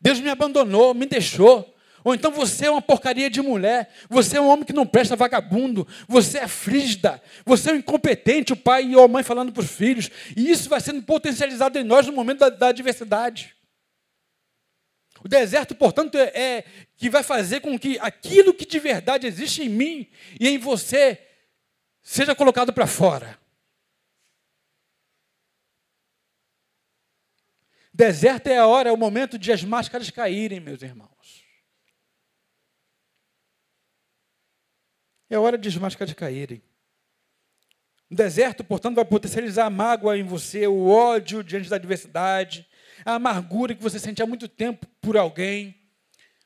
[0.00, 1.74] Deus me abandonou, me deixou.
[2.04, 5.16] Ou então você é uma porcaria de mulher, você é um homem que não presta
[5.16, 9.62] vagabundo, você é frígida, você é um incompetente, o pai e a mãe falando para
[9.62, 13.54] os filhos, e isso vai sendo potencializado em nós no momento da, da adversidade.
[15.22, 16.64] O deserto, portanto, é, é
[16.96, 21.20] que vai fazer com que aquilo que de verdade existe em mim e em você
[22.02, 23.38] seja colocado para fora.
[27.98, 31.44] Deserto é a hora, é o momento de as máscaras caírem, meus irmãos.
[35.28, 36.62] É hora de as máscaras caírem.
[38.08, 42.64] O deserto, portanto, vai potencializar a mágoa em você, o ódio diante da adversidade,
[43.04, 45.74] a amargura que você sente há muito tempo por alguém.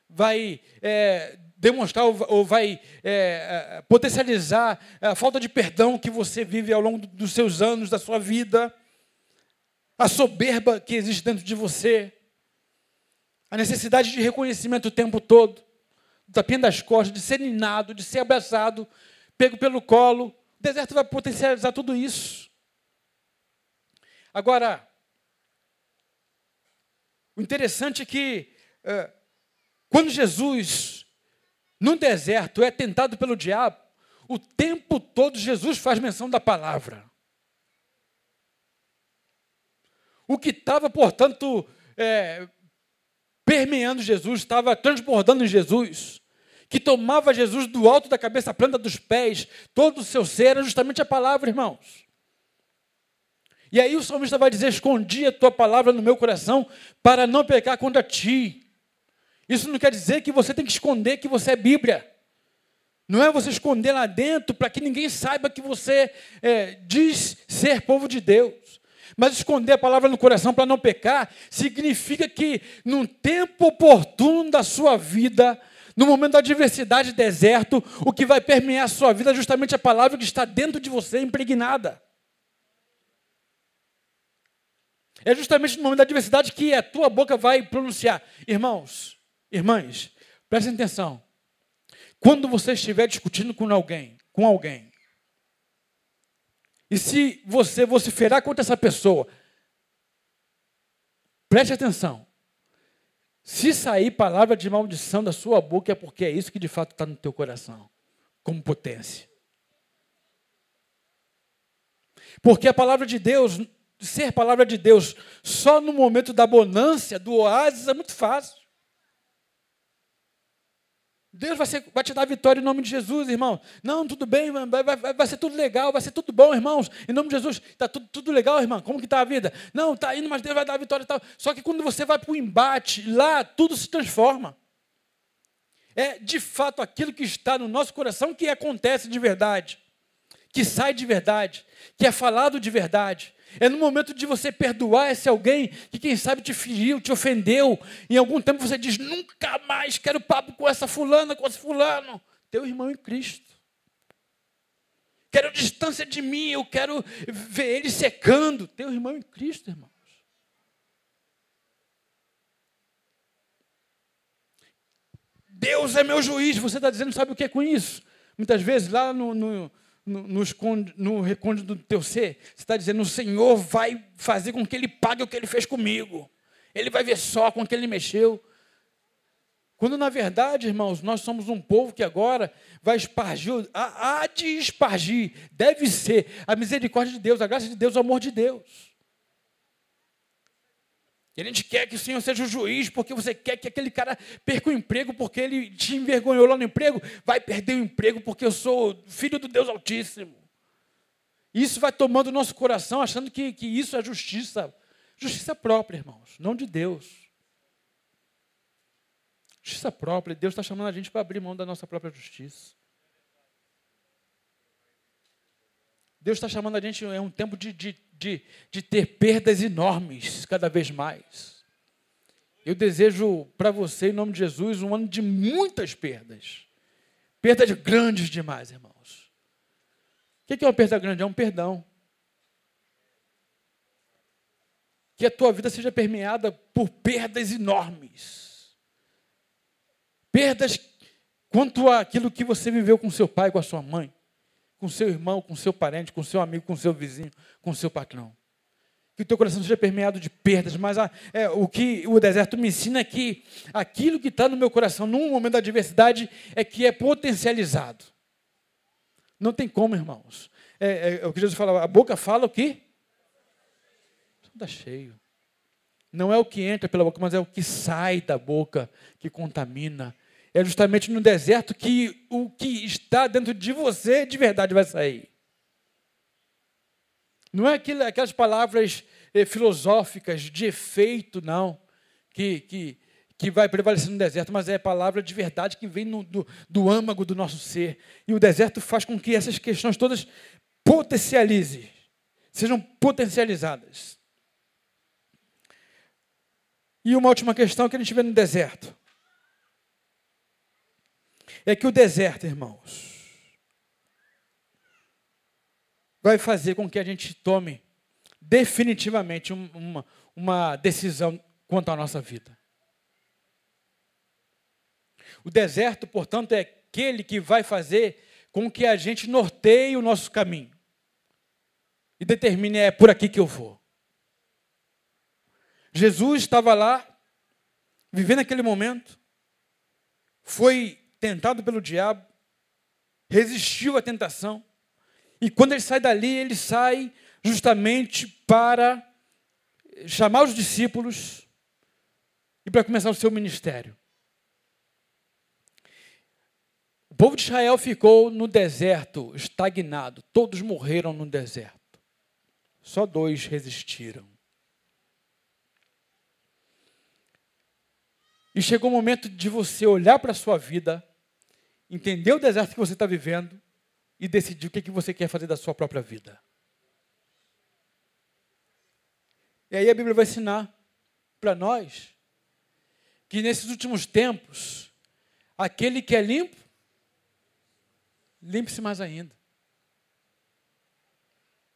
[0.09, 6.73] Vai é, demonstrar ou vai é, é, potencializar a falta de perdão que você vive
[6.73, 8.73] ao longo dos seus anos, da sua vida,
[9.97, 12.11] a soberba que existe dentro de você,
[13.49, 15.63] a necessidade de reconhecimento o tempo todo,
[16.27, 18.87] do tapinha das costas, de ser ninado, de ser abraçado,
[19.37, 20.27] pego pelo colo.
[20.27, 22.49] O deserto vai potencializar tudo isso.
[24.33, 24.87] Agora,
[27.35, 28.51] o interessante é que,
[28.83, 29.11] é,
[29.89, 31.05] quando Jesus,
[31.79, 33.77] no deserto, é tentado pelo diabo,
[34.27, 37.12] o tempo todo Jesus faz menção da palavra.
[40.27, 41.65] O que estava, portanto,
[41.97, 42.47] é,
[43.45, 46.21] permeando Jesus, estava transbordando em Jesus,
[46.69, 50.63] que tomava Jesus do alto da cabeça planta dos pés, todo o seu ser, era
[50.63, 52.05] justamente a palavra, irmãos.
[53.71, 56.67] E aí o salmista vai dizer: Escondi a tua palavra no meu coração
[57.01, 58.67] para não pecar contra ti.
[59.49, 62.07] Isso não quer dizer que você tem que esconder que você é Bíblia.
[63.07, 66.11] Não é você esconder lá dentro para que ninguém saiba que você
[66.41, 68.79] é, diz ser povo de Deus.
[69.17, 74.63] Mas esconder a palavra no coração para não pecar significa que, num tempo oportuno da
[74.63, 75.59] sua vida,
[75.95, 79.79] no momento da adversidade deserto, o que vai permear a sua vida é justamente a
[79.79, 82.01] palavra que está dentro de você, impregnada.
[85.25, 88.21] É justamente no momento da adversidade que a tua boca vai pronunciar.
[88.47, 89.17] Irmãos,
[89.51, 90.11] irmãs,
[90.49, 91.23] prestem atenção.
[92.19, 94.92] Quando você estiver discutindo com alguém, com alguém,
[96.93, 99.27] e se você vociferar contra essa pessoa,
[101.49, 102.23] preste atenção.
[103.41, 106.91] Se sair palavra de maldição da sua boca, é porque é isso que de fato
[106.91, 107.89] está no teu coração,
[108.43, 109.27] como potência.
[112.43, 113.59] Porque a palavra de Deus
[113.99, 118.62] ser palavra de Deus só no momento da bonância, do oásis, é muito fácil.
[121.35, 123.59] Deus vai, ser, vai, te dar vitória em nome de Jesus, irmão.
[123.81, 126.91] Não, tudo bem, vai, vai, vai, ser tudo legal, vai ser tudo bom, irmãos.
[127.09, 128.79] Em nome de Jesus, está tudo, tudo legal, irmão.
[128.79, 129.51] Como que está a vida?
[129.73, 131.19] Não, está indo, mas Deus vai dar vitória e tal.
[131.35, 134.55] Só que quando você vai para o embate, lá tudo se transforma.
[135.95, 139.79] É de fato aquilo que está no nosso coração que acontece de verdade,
[140.51, 141.65] que sai de verdade,
[141.97, 143.33] que é falado de verdade.
[143.59, 147.79] É no momento de você perdoar esse alguém que, quem sabe, te feriu, te ofendeu.
[148.09, 152.21] Em algum tempo você diz: nunca mais quero papo com essa fulana, com esse fulano.
[152.49, 153.51] Teu irmão em Cristo.
[155.31, 158.67] Quero distância de mim, eu quero ver ele secando.
[158.67, 159.91] Teu irmão em Cristo, irmãos.
[165.49, 166.57] Deus é meu juiz.
[166.57, 168.03] Você está dizendo, sabe o que é com isso?
[168.37, 169.71] Muitas vezes, lá no, no
[170.05, 174.51] no, no, esconde, no recôndito do teu ser, você está dizendo: o Senhor vai fazer
[174.51, 176.29] com que ele pague o que ele fez comigo.
[176.75, 178.43] Ele vai ver só com que ele mexeu.
[179.77, 185.33] Quando na verdade, irmãos, nós somos um povo que agora vai espargir, há de espargir,
[185.51, 188.92] deve ser a misericórdia de Deus, a graça de Deus, o amor de Deus.
[191.35, 193.89] E a gente quer que o Senhor seja o juiz, porque você quer que aquele
[193.89, 198.21] cara perca o emprego, porque ele te envergonhou lá no emprego, vai perder o emprego,
[198.21, 200.35] porque eu sou filho do Deus Altíssimo.
[201.51, 204.73] Isso vai tomando o nosso coração, achando que, que isso é justiça.
[205.17, 207.29] Justiça própria, irmãos, não de Deus.
[209.61, 212.75] Justiça própria, Deus está chamando a gente para abrir mão da nossa própria justiça.
[216.19, 217.93] Deus está chamando a gente, é um tempo de, de,
[218.23, 221.61] de, de ter perdas enormes, cada vez mais.
[222.65, 226.65] Eu desejo para você, em nome de Jesus, um ano de muitas perdas.
[227.41, 229.29] Perdas grandes demais, irmãos.
[230.43, 231.21] O que é uma perda grande?
[231.21, 231.83] É um perdão.
[235.17, 238.77] Que a tua vida seja permeada por perdas enormes.
[240.31, 240.79] Perdas
[241.49, 244.11] quanto àquilo que você viveu com seu pai, com a sua mãe
[244.83, 247.31] com seu irmão, com seu parente, com seu amigo, com seu vizinho,
[247.61, 248.35] com seu patrão.
[249.15, 252.57] Que o teu coração seja permeado de perdas, mas a, é, o que o deserto
[252.57, 256.65] me ensina é que aquilo que está no meu coração num momento da adversidade é
[256.65, 258.03] que é potencializado.
[259.39, 260.51] Não tem como, irmãos.
[260.77, 262.81] É, é, é o que Jesus fala, a boca fala o quê?
[264.53, 265.17] Está cheio.
[266.11, 269.29] Não é o que entra pela boca, mas é o que sai da boca que
[269.29, 270.13] contamina,
[270.53, 275.29] é justamente no deserto que o que está dentro de você de verdade vai sair.
[277.51, 281.79] Não é aquelas palavras eh, filosóficas de efeito, não,
[282.31, 282.97] que, que,
[283.37, 286.47] que vai prevalecer no deserto, mas é a palavra de verdade que vem no, do,
[286.69, 287.99] do âmago do nosso ser.
[288.27, 290.27] E o deserto faz com que essas questões todas
[290.83, 291.89] potencializem,
[292.51, 294.19] sejam potencializadas.
[297.05, 298.95] E uma última questão que a gente vê no deserto
[301.65, 303.13] é que o deserto, irmãos,
[306.21, 307.83] vai fazer com que a gente tome
[308.41, 310.05] definitivamente uma,
[310.35, 312.57] uma decisão quanto à nossa vida.
[315.43, 320.31] O deserto, portanto, é aquele que vai fazer com que a gente norteie o nosso
[320.31, 320.71] caminho
[322.19, 323.81] e determine é por aqui que eu vou.
[325.91, 327.05] Jesus estava lá,
[328.11, 329.19] vivendo aquele momento,
[330.41, 332.21] foi tentado pelo diabo,
[333.29, 334.61] resistiu à tentação,
[335.39, 339.01] e quando ele sai dali, ele sai justamente para
[340.05, 341.47] chamar os discípulos
[342.65, 343.95] e para começar o seu ministério.
[347.09, 350.21] O povo de Israel ficou no deserto, estagnado.
[350.33, 352.01] Todos morreram no deserto.
[352.81, 354.27] Só dois resistiram.
[358.55, 361.03] E chegou o momento de você olhar para a sua vida,
[361.95, 363.61] entender o deserto que você está vivendo
[364.19, 366.41] e decidir o que, que você quer fazer da sua própria vida.
[369.69, 370.75] E aí a Bíblia vai ensinar
[371.39, 372.15] para nós
[373.29, 374.91] que nesses últimos tempos,
[375.57, 376.57] aquele que é limpo,
[378.41, 379.35] limpe-se mais ainda.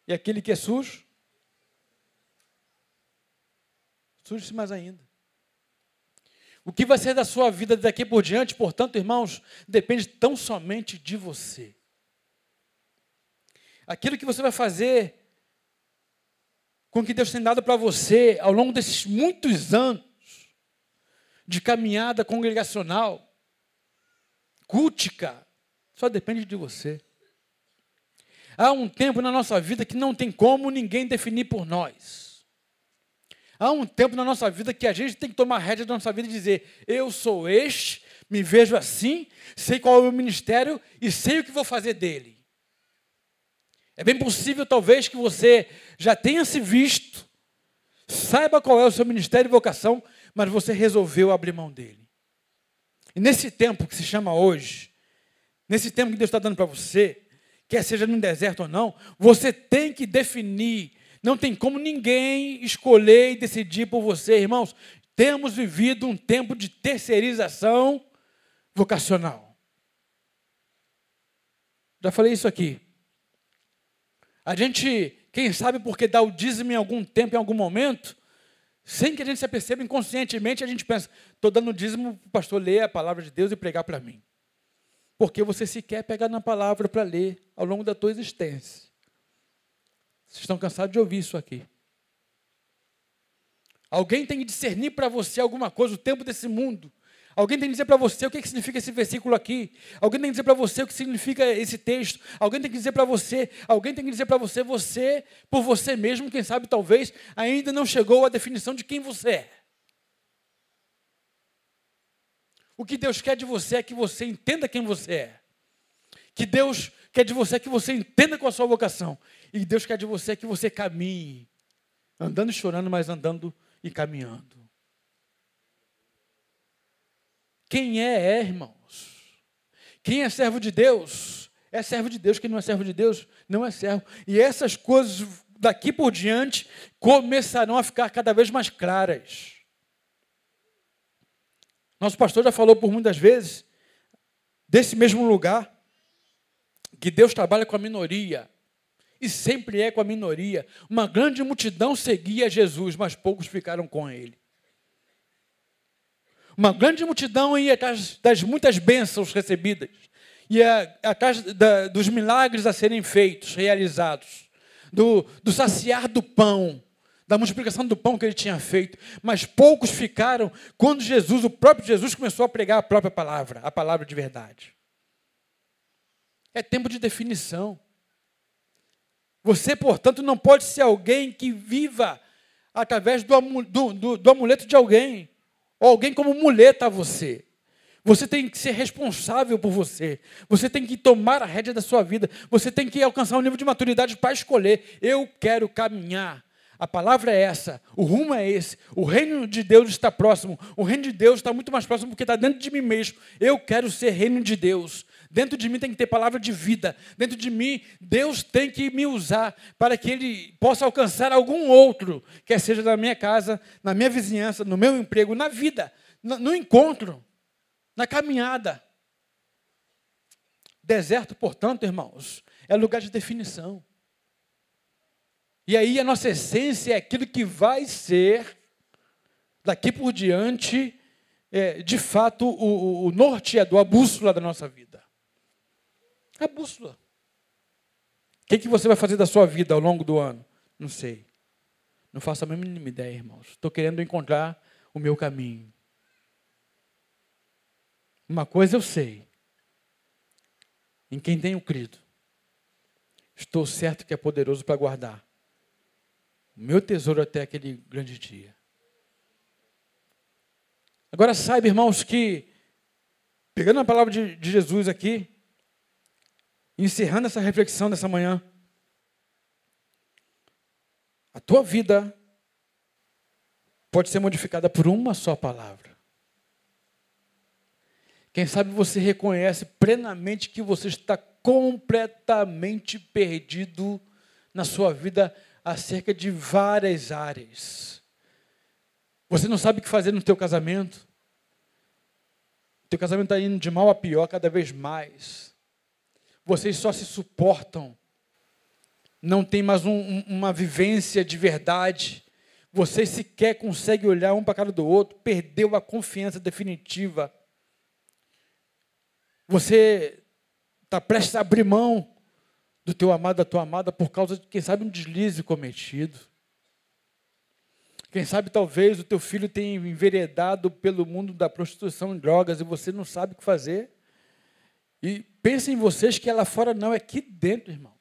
[0.08, 1.06] E aquele que é sujo,
[4.24, 5.07] suje-se mais ainda.
[6.68, 10.98] O que vai ser da sua vida daqui por diante, portanto, irmãos, depende tão somente
[10.98, 11.74] de você.
[13.88, 15.16] Aquilo que você vai fazer
[16.92, 20.04] com o que Deus tem dado para você ao longo desses muitos anos
[21.48, 23.34] de caminhada congregacional,
[24.68, 25.48] cultica,
[25.96, 27.00] só depende de você.
[28.58, 32.27] Há um tempo na nossa vida que não tem como ninguém definir por nós.
[33.60, 36.12] Há um tempo na nossa vida que a gente tem que tomar rédea da nossa
[36.12, 40.80] vida e dizer: Eu sou este, me vejo assim, sei qual é o meu ministério
[41.02, 42.38] e sei o que vou fazer dele.
[43.96, 47.28] É bem possível, talvez, que você já tenha se visto,
[48.08, 50.04] saiba qual é o seu ministério e vocação,
[50.36, 52.08] mas você resolveu abrir mão dele.
[53.16, 54.92] E nesse tempo que se chama hoje,
[55.68, 57.24] nesse tempo que Deus está dando para você,
[57.68, 60.92] quer seja no deserto ou não, você tem que definir.
[61.28, 64.74] Não tem como ninguém escolher e decidir por você, irmãos.
[65.14, 68.02] Temos vivido um tempo de terceirização
[68.74, 69.60] vocacional.
[72.02, 72.80] Já falei isso aqui.
[74.46, 78.16] A gente, quem sabe porque dá o dízimo em algum tempo, em algum momento,
[78.86, 82.32] sem que a gente se aperceba inconscientemente, a gente pensa, estou dando dízimo para o
[82.32, 84.24] pastor ler a palavra de Deus e pregar para mim.
[85.18, 88.88] Porque você sequer pega na palavra para ler ao longo da tua existência.
[90.28, 91.66] Vocês estão cansados de ouvir isso aqui.
[93.90, 96.92] Alguém tem que discernir para você alguma coisa, o tempo desse mundo.
[97.36, 99.72] Alguém tem que dizer para você o que, que significa esse versículo aqui.
[100.02, 102.20] Alguém tem que dizer para você o que significa esse texto.
[102.40, 105.96] Alguém tem que dizer para você, alguém tem que dizer para você, você, por você
[105.96, 109.52] mesmo, quem sabe talvez, ainda não chegou à definição de quem você é.
[112.76, 115.40] O que Deus quer de você é que você entenda quem você é.
[116.34, 119.18] Que Deus quer de você que você entenda qual a sua vocação.
[119.52, 121.50] E Deus quer de você que você caminhe,
[122.20, 123.52] andando e chorando, mas andando
[123.84, 124.56] e caminhando.
[127.68, 129.18] Quem é, é, irmãos.
[130.04, 132.38] Quem é servo de Deus, é servo de Deus.
[132.38, 134.06] Quem não é servo de Deus, não é servo.
[134.28, 139.56] E essas coisas daqui por diante começarão a ficar cada vez mais claras.
[142.00, 143.66] Nosso pastor já falou por muitas vezes
[144.70, 145.77] desse mesmo lugar
[147.00, 148.50] que Deus trabalha com a minoria
[149.20, 150.66] e sempre é com a minoria.
[150.90, 154.38] Uma grande multidão seguia Jesus, mas poucos ficaram com ele.
[156.56, 159.90] Uma grande multidão ia atrás das muitas bênçãos recebidas,
[160.50, 164.50] ia atrás da, dos milagres a serem feitos, realizados,
[164.92, 166.82] do, do saciar do pão,
[167.28, 171.86] da multiplicação do pão que ele tinha feito, mas poucos ficaram quando Jesus, o próprio
[171.86, 174.77] Jesus, começou a pregar a própria palavra, a palavra de verdade.
[176.54, 177.80] É tempo de definição.
[179.44, 182.20] Você, portanto, não pode ser alguém que viva
[182.74, 185.30] através do, do, do, do amuleto de alguém
[185.80, 187.46] ou alguém como muleta a você.
[188.04, 190.20] Você tem que ser responsável por você.
[190.48, 192.30] Você tem que tomar a rédea da sua vida.
[192.50, 194.98] Você tem que alcançar um nível de maturidade para escolher.
[195.02, 196.42] Eu quero caminhar.
[196.80, 197.82] A palavra é essa.
[197.96, 198.78] O rumo é esse.
[198.96, 200.58] O reino de Deus está próximo.
[200.78, 203.18] O reino de Deus está muito mais próximo porque está dentro de mim mesmo.
[203.40, 205.06] Eu quero ser reino de Deus.
[205.38, 206.98] Dentro de mim tem que ter palavra de vida.
[207.16, 212.24] Dentro de mim, Deus tem que me usar para que Ele possa alcançar algum outro,
[212.44, 217.24] quer seja na minha casa, na minha vizinhança, no meu emprego, na vida, no encontro,
[217.96, 218.84] na caminhada.
[220.82, 223.86] Deserto, portanto, irmãos, é lugar de definição.
[225.68, 228.58] E aí a nossa essência é aquilo que vai ser,
[229.64, 231.00] daqui por diante,
[231.52, 235.06] é, de fato, o, o norteador, a bússola da nossa vida.
[236.40, 236.98] A bússola.
[238.44, 240.46] O que, que você vai fazer da sua vida ao longo do ano?
[240.80, 241.26] Não sei.
[242.14, 243.48] Não faço a mínima ideia, irmãos.
[243.50, 244.62] Estou querendo encontrar
[244.94, 245.72] o meu caminho.
[248.30, 249.28] Uma coisa eu sei.
[251.12, 251.98] Em quem tenho crido.
[253.36, 255.28] Estou certo que é poderoso para guardar
[256.58, 258.56] o meu tesouro até aquele grande dia.
[261.12, 262.48] Agora saiba, irmãos, que,
[263.54, 265.30] pegando a palavra de, de Jesus aqui,
[266.78, 268.42] encerrando essa reflexão dessa manhã,
[271.34, 272.16] a tua vida
[273.92, 275.98] pode ser modificada por uma só palavra.
[278.32, 284.00] Quem sabe você reconhece plenamente que você está completamente perdido
[284.54, 288.04] na sua vida acerca de várias áreas.
[289.30, 291.08] Você não sabe o que fazer no teu casamento.
[292.86, 295.57] O teu casamento está indo de mal a pior cada vez mais.
[296.48, 297.94] Vocês só se suportam.
[299.22, 302.24] Não tem mais um, uma vivência de verdade.
[302.72, 305.20] Vocês sequer conseguem olhar um para a cara do outro.
[305.20, 307.34] Perdeu a confiança definitiva.
[309.46, 310.24] Você
[310.86, 312.16] está prestes a abrir mão
[312.86, 316.18] do teu amado, da tua amada, por causa de, quem sabe, um deslize cometido.
[318.10, 322.64] Quem sabe, talvez, o teu filho tenha enveredado pelo mundo da prostituição e drogas e
[322.64, 323.97] você não sabe o que fazer.
[325.02, 327.96] E pensem em vocês que é lá fora não, é aqui dentro, irmãos.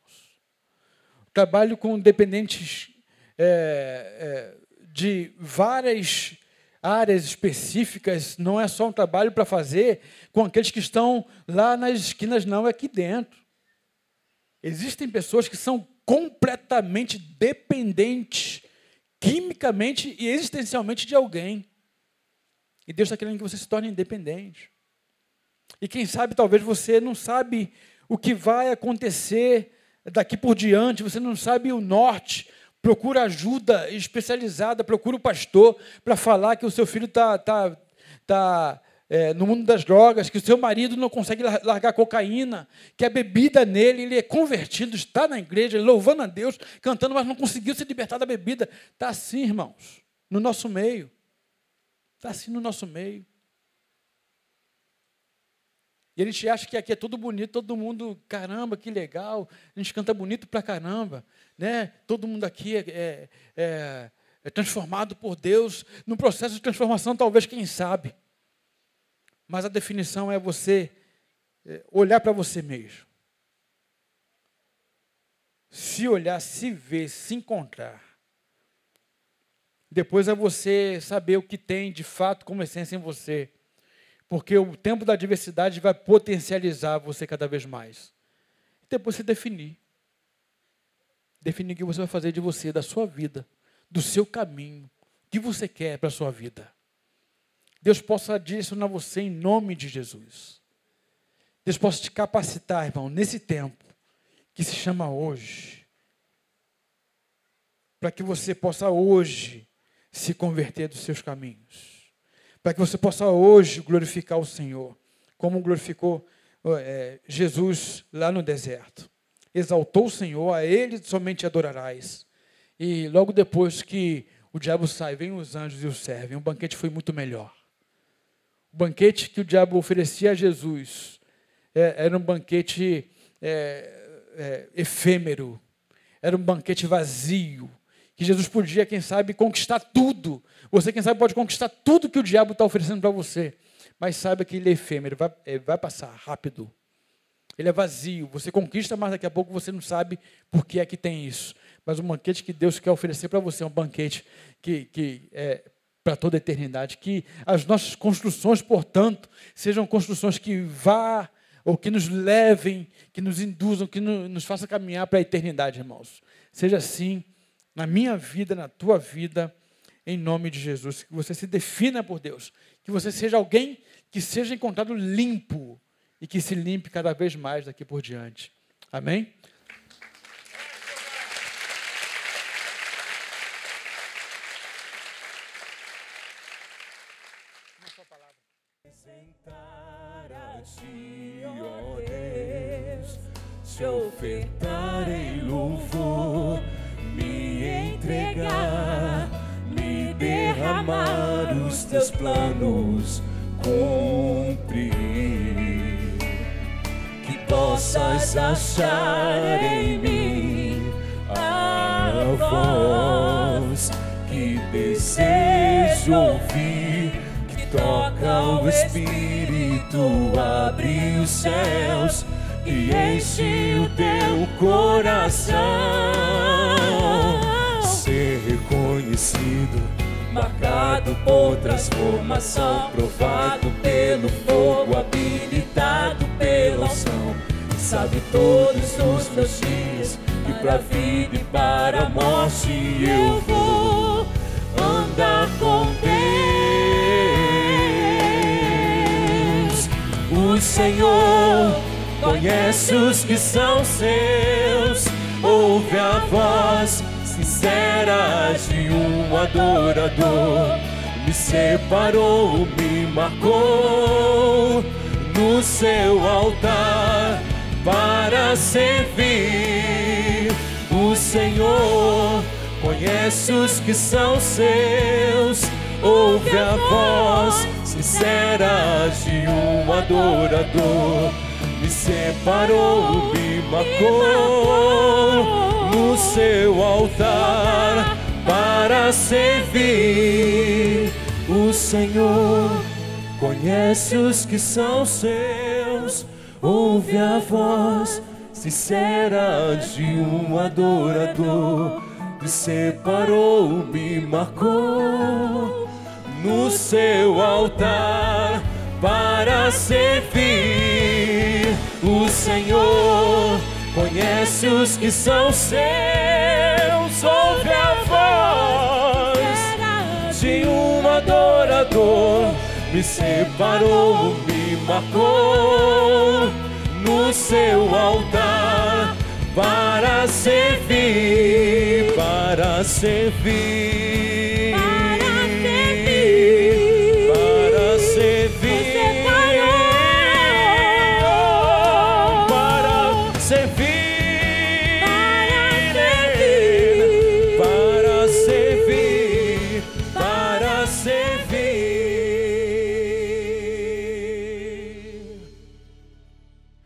[1.33, 2.91] Trabalho com dependentes
[3.39, 6.39] é, é, de várias
[6.83, 10.01] áreas específicas, não é só um trabalho para fazer
[10.33, 13.39] com aqueles que estão lá nas esquinas, não, é aqui dentro.
[14.63, 18.63] Existem pessoas que são completamente dependentes,
[19.21, 21.69] quimicamente e existencialmente de alguém.
[22.87, 24.71] E Deus está querendo que você se torne independente.
[25.81, 27.73] E quem sabe, talvez você não sabe
[28.09, 29.73] o que vai acontecer
[30.05, 32.49] daqui por diante, você não sabe o norte.
[32.81, 37.77] Procura ajuda especializada, procura o pastor para falar que o seu filho está tá,
[38.27, 43.05] tá, é, no mundo das drogas, que o seu marido não consegue largar cocaína, que
[43.05, 47.35] a bebida nele, ele é convertido, está na igreja, louvando a Deus, cantando, mas não
[47.35, 48.69] conseguiu se libertar da bebida.
[48.93, 51.11] Está assim, irmãos, no nosso meio.
[52.17, 53.27] Está assim no nosso meio.
[56.17, 59.79] E a gente acha que aqui é tudo bonito, todo mundo, caramba, que legal, a
[59.79, 61.23] gente canta bonito pra caramba,
[61.59, 61.89] né?
[62.07, 64.11] Todo mundo aqui é, é, é,
[64.43, 68.15] é transformado por Deus, no processo de transformação, talvez, quem sabe.
[69.47, 70.91] Mas a definição é você
[71.67, 73.05] é, olhar para você mesmo.
[75.69, 78.03] Se olhar, se ver, se encontrar.
[79.91, 83.53] Depois é você saber o que tem de fato como essência em você.
[84.29, 88.13] Porque o tempo da diversidade vai potencializar você cada vez mais.
[88.89, 89.79] Depois você definir.
[91.41, 93.47] Definir o que você vai fazer de você, da sua vida,
[93.91, 94.91] do seu caminho,
[95.27, 96.73] o que você quer para a sua vida.
[97.81, 100.61] Deus possa direcionar você em nome de Jesus.
[101.65, 103.85] Deus possa te capacitar, irmão, nesse tempo
[104.55, 105.87] que se chama hoje,
[108.01, 109.69] para que você possa hoje
[110.11, 111.96] se converter dos seus caminhos,
[112.67, 114.99] para que você possa hoje glorificar o Senhor,
[115.39, 116.27] como glorificou
[116.81, 119.09] é, Jesus lá no deserto.
[119.55, 122.27] Exaltou o Senhor, a Ele somente adorarás.
[122.77, 126.37] E logo depois que o diabo sai, vem os anjos e o servem.
[126.37, 127.55] O banquete foi muito melhor.
[128.73, 131.21] O banquete que o diabo oferecia a Jesus
[131.73, 133.09] é, era um banquete
[133.41, 135.61] é, é, efêmero,
[136.21, 137.71] era um banquete vazio,
[138.17, 140.43] que Jesus podia, quem sabe, conquistar tudo.
[140.73, 143.53] Você, quem sabe, pode conquistar tudo que o diabo está oferecendo para você,
[144.01, 146.73] mas saiba que ele é efêmero, vai, é, vai passar rápido.
[147.59, 150.19] Ele é vazio, você conquista, mas daqui a pouco você não sabe
[150.51, 151.55] por que é que tem isso.
[151.85, 154.25] Mas o banquete que Deus quer oferecer para você é um banquete
[154.61, 155.63] que, que é,
[156.03, 156.99] para toda a eternidade.
[156.99, 161.31] Que as nossas construções, portanto, sejam construções que vá
[161.65, 166.23] ou que nos levem, que nos induzam, que nos façam caminhar para a eternidade, irmãos.
[166.53, 167.25] Seja assim
[167.77, 169.55] na minha vida, na tua vida,
[170.07, 171.03] em nome de Jesus.
[171.03, 172.51] Que você se defina por Deus.
[172.83, 173.79] Que você seja alguém
[174.11, 175.79] que seja encontrado limpo
[176.19, 178.51] e que se limpe cada vez mais daqui por diante.
[178.91, 179.31] Amém?
[188.83, 193.19] Apresentar a ti, ó Deus,
[193.77, 195.36] te ofertarei
[201.97, 203.23] teus planos,
[203.63, 204.87] cumprir.
[207.25, 210.93] Que possas achar em mim
[211.31, 213.91] a voz
[214.29, 217.13] que desejo ouvir,
[217.49, 222.27] que toca o Espírito, abre os céus
[222.67, 225.57] e enche o teu coração.
[227.83, 229.96] Ser reconhecido,
[230.37, 237.35] marcado por transformação, provado pelo fogo, habilitado pela unção.
[237.79, 242.71] Sabe todos os meus dias que pra vida e para a morte
[243.03, 244.27] eu vou
[244.79, 246.29] andar com Deus.
[250.31, 251.81] O Senhor
[252.21, 255.07] conhece os que são seus,
[255.43, 257.03] ouve a voz
[257.67, 260.79] sincera de um adorador.
[261.27, 264.85] Me separou, me marcou
[265.37, 267.43] no seu altar
[267.85, 270.53] para servir.
[270.93, 272.45] O Senhor
[272.81, 275.63] conhece os que são seus,
[276.03, 281.33] ouve a voz sincera de um adorador.
[281.81, 289.91] Me separou, me marcou no seu altar para servir.
[291.49, 292.71] O Senhor
[293.41, 296.27] conhece os que são seus,
[296.61, 298.21] ouve a voz
[298.53, 302.03] sincera de um adorador.
[302.43, 305.89] Me separou, me marcou
[306.45, 308.63] no seu altar
[309.01, 310.45] para servir.
[312.03, 313.59] O Senhor
[313.97, 315.81] conhece os que são seus,
[317.25, 317.95] ouve a
[319.33, 319.39] voz
[320.39, 322.55] de um adorador.
[322.93, 326.51] Me separou, me marcou
[327.01, 329.17] no seu altar
[329.55, 334.36] para servir, para servir.